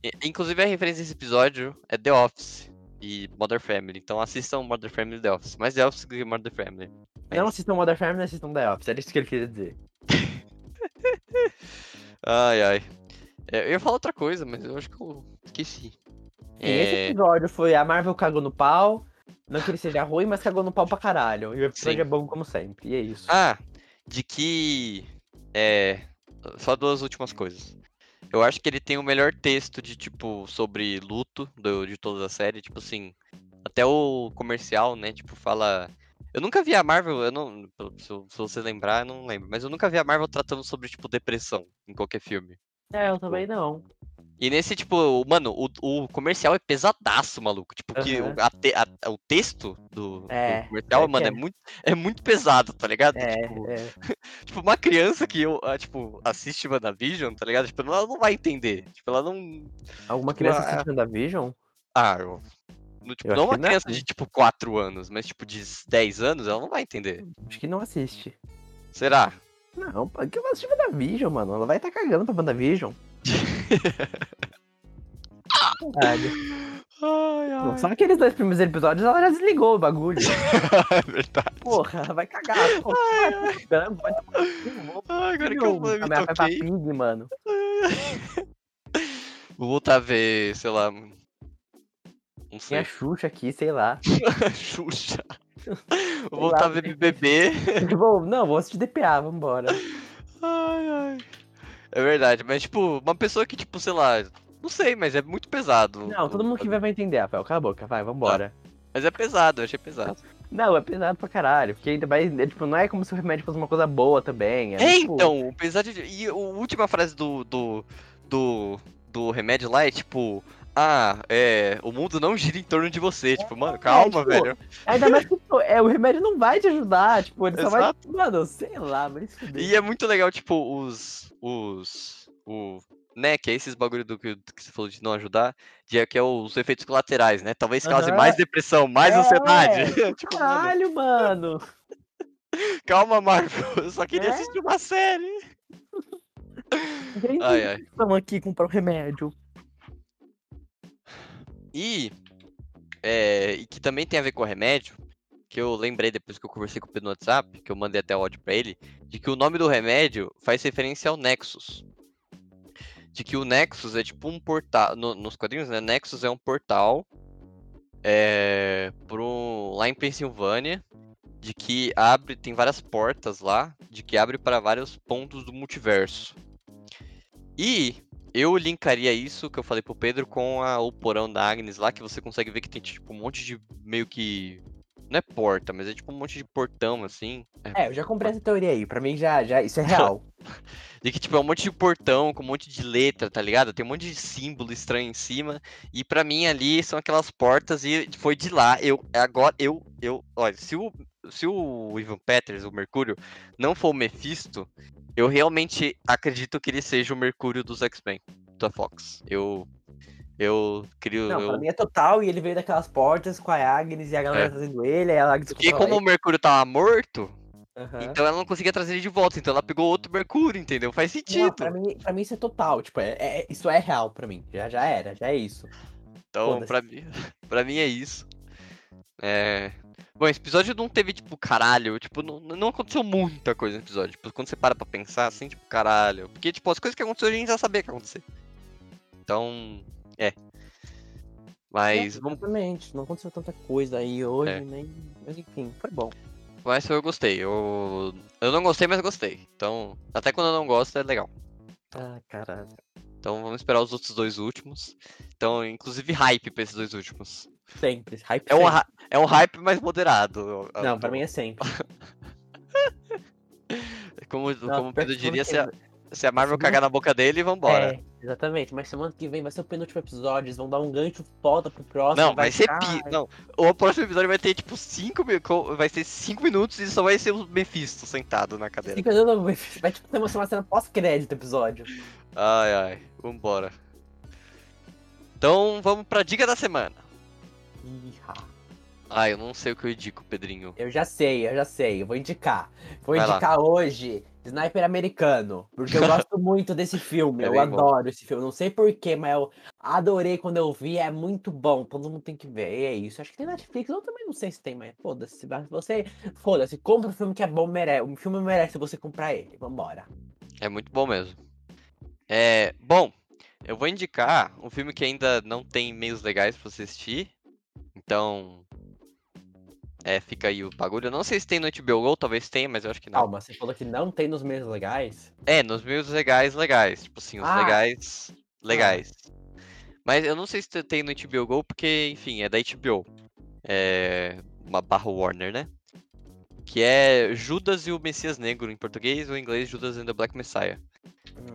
[0.03, 2.68] E- Inclusive a referência desse episódio é The Office
[3.01, 4.01] e Mother Family.
[4.01, 5.57] Então assistam Mother Family e The Office.
[5.57, 6.90] Mais The Office do que Mother Family.
[7.30, 8.88] É Não assistam Mother Family, assistam The Office.
[8.88, 9.76] Era isso que ele queria dizer.
[12.26, 12.82] Ai, ai.
[13.53, 15.92] É, eu ia falar outra coisa, mas eu acho que eu esqueci.
[16.61, 19.07] E esse É, episódio foi a Marvel cagou no pau.
[19.49, 21.55] Não que ele seja ruim, mas cagou no pau pra caralho.
[21.55, 22.01] E o episódio Sim.
[22.01, 22.88] é bom como sempre.
[22.88, 23.26] E é isso.
[23.30, 23.59] Ah,
[24.07, 25.07] de que.
[25.53, 26.01] É.
[26.59, 27.76] Só duas últimas coisas.
[28.32, 32.26] Eu acho que ele tem o melhor texto de, tipo, sobre luto do- de toda
[32.26, 32.61] a série.
[32.62, 33.14] Tipo assim.
[33.64, 35.12] Até o comercial, né?
[35.12, 35.90] Tipo, fala.
[36.32, 37.68] Eu nunca vi a Marvel, eu não.
[37.99, 39.49] Se, se você lembrar, eu não lembro.
[39.51, 42.57] Mas eu nunca vi a Marvel tratando sobre, tipo, depressão em qualquer filme.
[42.92, 43.82] É, eu também não.
[44.41, 47.74] E nesse, tipo, mano, o, o comercial é pesadaço, maluco.
[47.74, 51.28] Tipo, que o, a te- a- o texto do, do É, comercial, é mano, é
[51.28, 51.30] é.
[51.30, 51.55] muito,
[51.85, 53.16] é muito pesado, tá ligado?
[53.16, 53.76] É, Tipo, é.
[54.45, 57.66] Tipo, uma criança que eu, ah, tipo, assiste WandaVision, tá ligado?
[57.68, 58.85] Tipo, ela não vai entender.
[58.93, 59.64] Tipo, ela não.
[60.09, 61.51] Alguma Tipo, criança ah, assistindo a Vision?
[61.95, 62.43] Ah, eu.
[63.16, 63.68] tipo, Eu não uma não.
[63.68, 67.24] criança de, tipo, 4 anos, mas, tipo, de 10 anos, ela não vai entender.
[67.47, 68.37] Acho que não assiste.
[68.91, 69.32] Será?
[69.76, 71.55] Não, pô, que eu vou assistir WandaVision, mano.
[71.55, 72.93] Ela vai estar cagando pra WandaVision.
[75.94, 76.30] Caralho.
[77.02, 80.18] Ai, Não, Só aqueles dois primeiros episódios ela já desligou o bagulho.
[80.90, 81.60] é verdade.
[81.60, 82.56] Porra, ela vai cagar.
[82.76, 82.92] No cu,
[84.86, 86.58] vou Ai, agora que eu o- me toquei.
[86.60, 87.28] Pig, mano.
[89.56, 90.90] Vou voltar a ver, sei lá.
[90.90, 91.12] Não
[92.50, 92.78] Tem sei.
[92.78, 94.00] a Xuxa aqui, sei lá.
[94.52, 95.22] Xuxa.
[96.28, 97.52] Vou voltar lá, a ver tem- BBB.
[97.96, 99.68] vou, não, vou assistir DPA, vambora.
[100.42, 101.18] Ai, ai.
[101.95, 104.24] É verdade, mas tipo, uma pessoa que, tipo, sei lá,
[104.61, 106.09] não sei, mas é muito pesado.
[106.09, 107.45] Não, todo mundo que vai vai entender, Rafael.
[107.45, 108.53] Cala a boca, vai, vambora.
[108.92, 110.16] Mas é pesado, eu achei pesado.
[110.51, 111.74] Não, é pesado pra caralho.
[111.74, 114.20] Porque ainda mais, é, tipo, não é como se o remédio fosse uma coisa boa
[114.20, 114.74] também.
[114.74, 116.01] É, tipo, então, apesar de.
[116.01, 117.45] E a última frase do.
[117.45, 117.84] do.
[118.28, 118.80] do,
[119.12, 120.42] do remédio lá é tipo.
[120.76, 121.78] Ah, é.
[121.82, 123.36] O mundo não gira em torno de você.
[123.36, 124.58] Tipo, mano, calma, tipo, velho.
[124.86, 127.92] Ainda mais que pô, é, o remédio não vai te ajudar, tipo, ele só vai.
[128.08, 129.62] Mano, sei lá, fuder.
[129.62, 131.32] E é muito legal, tipo, os.
[131.40, 132.28] Os.
[132.44, 132.78] O.
[133.16, 135.54] Né, que é esses bagulho do que, você falou de não ajudar,
[135.86, 137.54] de é que é os efeitos colaterais, né?
[137.54, 138.16] Talvez cause Aham.
[138.16, 139.94] mais depressão, mais É, ansiedade.
[140.18, 141.60] tipo, Caralho, mano.
[142.84, 143.84] calma, Marvel.
[143.84, 144.32] Eu só queria É?
[144.32, 145.38] assistir uma série.
[147.20, 147.76] Gente, Ai, ai.
[147.76, 149.32] Estamos aqui comprar um remédio.
[151.74, 152.12] E,
[153.02, 154.94] é, e que também tem a ver com o remédio,
[155.48, 158.00] que eu lembrei depois que eu conversei com o Pedro no WhatsApp, que eu mandei
[158.00, 161.84] até o áudio pra ele, de que o nome do remédio faz referência ao Nexus.
[163.12, 164.96] De que o Nexus é tipo um portal.
[164.96, 165.80] no- nos quadrinhos, né?
[165.80, 167.06] Nexus é um portal
[168.02, 170.84] é, pro, lá em Pensilvânia.
[171.40, 172.34] De que abre.
[172.34, 173.72] Tem várias portas lá.
[173.90, 176.34] De que abre para vários pontos do multiverso.
[177.56, 178.02] E
[178.35, 181.93] eu linkaria isso que eu falei pro Pedro com a- o porão da Agnes lá,
[181.93, 184.61] que você consegue ver que tem tipo um monte de meio que.
[185.09, 187.45] Não é porta, mas é tipo um monte de portão assim.
[187.76, 188.85] É, eu já comprei essa teoria aí.
[188.87, 190.24] Pra mim já, já isso é real.
[191.03, 193.74] De que tipo é um monte de portão com um monte de letra, tá ligado?
[193.74, 195.61] Tem um monte de símbolo estranho em cima.
[195.93, 198.78] E pra mim ali são aquelas portas e foi de lá.
[198.80, 200.91] Eu agora eu eu, olha, se o
[201.30, 203.14] se o Ivan Peters, o Mercúrio,
[203.59, 204.66] não for o Mephisto,
[205.16, 208.20] eu realmente acredito que ele seja o Mercúrio dos X-Men
[208.58, 209.22] da Fox.
[209.28, 209.66] Eu
[210.38, 211.48] eu crio Não, eu...
[211.50, 212.22] pra mim é total.
[212.22, 214.48] E ele veio daquelas portas com a Agnes e a galera É.
[214.48, 215.12] trazendo ele.
[215.12, 217.30] Aí a Agnes Porque como o Mercúrio tava morto,
[217.76, 217.84] ele.
[217.84, 218.02] Aham.
[218.04, 219.38] então ela não conseguia trazer ele de volta.
[219.38, 220.92] Então ela pegou outro Mercúrio, entendeu?
[220.92, 221.52] Faz Não, sentido.
[221.54, 222.82] pra, mim, pra mim isso é total.
[222.82, 224.44] Tipo, é, é- isso é real pra mim.
[224.52, 225.68] Já, já era, já é isso.
[226.30, 227.04] Então, pra mim,
[227.48, 228.26] pra mim é isso.
[229.22, 229.70] É...
[230.16, 231.99] Bom, esse episódio não teve, tipo, caralho.
[231.99, 234.12] Tipo, não, não aconteceu muita coisa no episódio.
[234.12, 236.28] Tipo, quando você para pra pensar, assim, tipo, caralho.
[236.28, 238.22] Porque, tipo, as coisas que aconteceram a gente já sabia que ia acontecer.
[239.20, 239.80] Então,
[240.18, 240.32] é.
[241.70, 242.38] Mas, É, vamos...
[242.38, 242.95] Exatamente.
[242.95, 244.61] Não aconteceu tanta coisa aí hoje, É.
[244.61, 244.90] nem.
[245.26, 246.11] Mas enfim, foi bom.
[246.64, 247.36] Mas eu gostei.
[247.42, 248.14] Eu...
[248.40, 249.47] eu não gostei, mas gostei.
[249.57, 251.28] Então, até quando eu não gosto, é legal.
[251.95, 252.68] Ah, caralho.
[253.18, 254.97] Então, vamos esperar os outros dois últimos.
[255.36, 257.49] Então, inclusive, hype pra esses dois últimos.
[257.78, 258.20] Sempre.
[258.24, 258.72] Hype É um, sempre.
[258.72, 260.70] ra- é um hype mais moderado.
[260.82, 261.68] Não, pra mim é sempre.
[264.28, 265.70] Como, Não, como o Pedro diria, se a,
[266.10, 267.94] se a Marvel cagar na boca dele, vambora.
[267.94, 268.74] É, exatamente.
[268.74, 270.46] Mas semana que vem vai ser o penúltimo episódio.
[270.48, 272.26] Eles vão dar um gancho foda pro próximo.
[272.26, 273.10] Não, vai, ser pi...
[273.12, 275.24] Não, o próximo episódio vai ter tipo 5
[275.76, 278.96] vai ser 5 minutos e só vai ser o Mephisto sentado na cadeira.
[278.96, 281.84] Cinco minutos, vai tipo ter uma cena pós-crédito episódio.
[282.34, 283.70] Ai, ai, vambora.
[285.36, 287.03] Então vamos pra dica da semana.
[287.85, 288.35] Iha.
[289.11, 290.74] Ah, eu não sei o que eu indico, Pedrinho.
[290.76, 292.03] Eu já sei, eu já sei.
[292.03, 292.70] Eu vou indicar.
[293.03, 293.64] Vou Vai indicar lá.
[293.64, 295.68] hoje Sniper Americano.
[295.76, 297.45] Porque eu gosto muito desse filme.
[297.45, 298.09] É eu adoro bom.
[298.09, 298.43] esse filme.
[298.43, 300.99] Não sei porquê, mas eu adorei quando eu vi.
[300.99, 301.85] É muito bom.
[301.85, 302.76] Todo mundo tem que ver.
[302.76, 303.20] E é isso.
[303.20, 303.89] Acho que tem Netflix.
[303.89, 305.47] Eu também não sei se tem, mas foda-se.
[305.70, 306.07] Você,
[306.37, 306.78] foda-se.
[306.78, 308.03] Compra um filme que é bom, merece.
[308.03, 309.57] O filme merece você comprar ele.
[309.61, 310.07] Vambora.
[310.61, 311.37] É muito bom mesmo.
[312.28, 312.74] É.
[312.80, 313.12] Bom,
[313.64, 317.30] eu vou indicar um filme que ainda não tem meios legais pra você assistir.
[318.05, 318.64] Então,
[320.05, 321.07] é, fica aí o bagulho.
[321.07, 323.20] Eu não sei se tem no HBO Go, talvez tenha, mas eu acho que não.
[323.20, 325.32] Calma, você falou que não tem nos meios legais?
[325.46, 327.05] É, nos meios legais, legais.
[327.05, 327.57] Tipo assim, os ah.
[327.57, 328.30] legais,
[328.62, 329.12] legais.
[329.26, 329.32] Ah.
[330.05, 333.07] Mas eu não sei se tem no HBO Go, porque, enfim, é da HBO.
[333.66, 334.36] É
[334.66, 335.66] uma barra Warner, né?
[336.66, 340.12] Que é Judas e o Messias Negro em português, ou em inglês Judas and the
[340.12, 340.78] Black Messiah.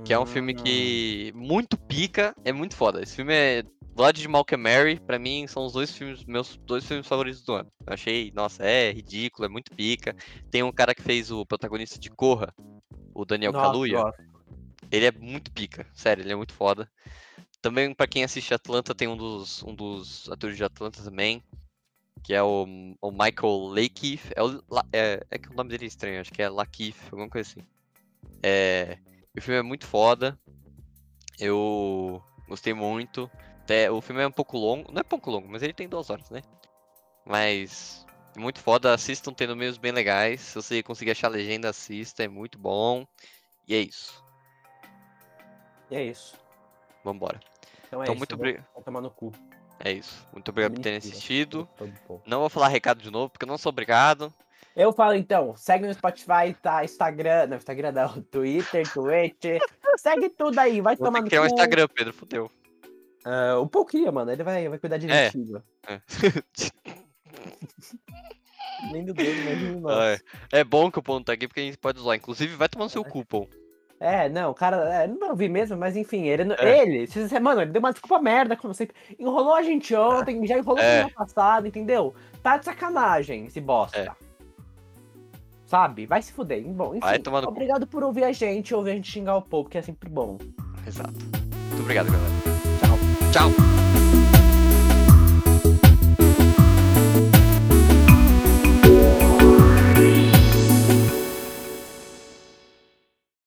[0.04, 3.02] Que é um filme que muito pica, é muito foda.
[3.02, 3.64] Esse filme é
[4.00, 7.44] do lado de Malcolm Mary, pra mim, são os dois filmes, meus dois filmes favoritos
[7.44, 7.72] do ano.
[7.86, 10.16] Eu achei, nossa, é ridículo, é muito pica.
[10.50, 12.54] Tem um cara que fez o protagonista de Corra,
[13.14, 14.00] o Daniel nossa, Kaluuya.
[14.00, 14.26] Nossa.
[14.90, 16.90] Ele é muito pica, sério, ele é muito foda.
[17.62, 21.44] Também, para quem assiste Atlanta, tem um dos, um dos atores de Atlanta também,
[22.24, 22.66] que é o,
[23.02, 24.32] o Michael Lakeith.
[24.34, 24.64] É, o,
[24.94, 27.68] é, é, que o nome dele é estranho, acho que é Lakeith, alguma coisa assim.
[28.42, 28.98] É,
[29.38, 30.38] o filme é muito foda.
[31.40, 33.30] Eu gostei muito.
[33.62, 36.10] Até, o filme é um pouco longo, não é pouco longo, mas ele tem duas
[36.10, 36.42] horas, né?
[37.26, 38.06] Mas
[38.36, 40.42] muito foda, assistam tendo meios bem legais.
[40.42, 43.06] Se você conseguir achar a legenda, assista, é muito bom.
[43.68, 44.24] E é isso.
[45.92, 46.36] E é isso.
[47.04, 47.40] Vambora.
[47.88, 48.66] Então é então, isso, muito obrigado.
[48.84, 49.32] tomar no cu.
[49.80, 50.26] É isso.
[50.34, 51.68] Muito obrigado por terem assistido.
[52.26, 54.34] Não vou falar recado de novo, porque eu não sou obrigado.
[54.80, 56.86] Eu falo então, segue no Spotify, tá?
[56.86, 59.62] Instagram, não, Instagram não, Twitter, Twitch.
[59.98, 61.36] segue tudo aí, vai tomar no cu.
[61.36, 62.50] um Instagram, Pedro, fudeu.
[63.26, 64.32] Uh, um pouquinho, mano.
[64.32, 65.00] Ele vai, vai cuidar é.
[65.00, 65.62] direitinho.
[65.86, 66.00] É.
[68.94, 70.00] Nem do dele, nem do nosso.
[70.00, 70.18] É.
[70.54, 72.16] é bom que o ponto tá aqui porque a gente pode usar.
[72.16, 73.50] Inclusive, vai tomando seu cupom.
[74.00, 76.84] É, não, o cara, é, não ouvir mesmo, mas enfim, ele, é.
[76.84, 77.06] ele,
[77.42, 78.88] mano, ele deu uma desculpa merda com você.
[79.20, 81.00] Enrolou a gente ontem, já enrolou é.
[81.00, 82.16] semana passada, entendeu?
[82.42, 84.00] Tá de sacanagem esse bosta.
[84.00, 84.29] É.
[85.70, 86.07] Sabe?
[86.07, 86.63] Vai se fuder.
[86.63, 89.70] Bom, enfim, vai tomando obrigado por ouvir a gente, ouvir a gente xingar o povo,
[89.70, 90.39] que é sempre bom.
[90.88, 91.13] Exato.
[91.67, 92.34] Muito obrigado, galera.
[93.32, 93.79] Tchau.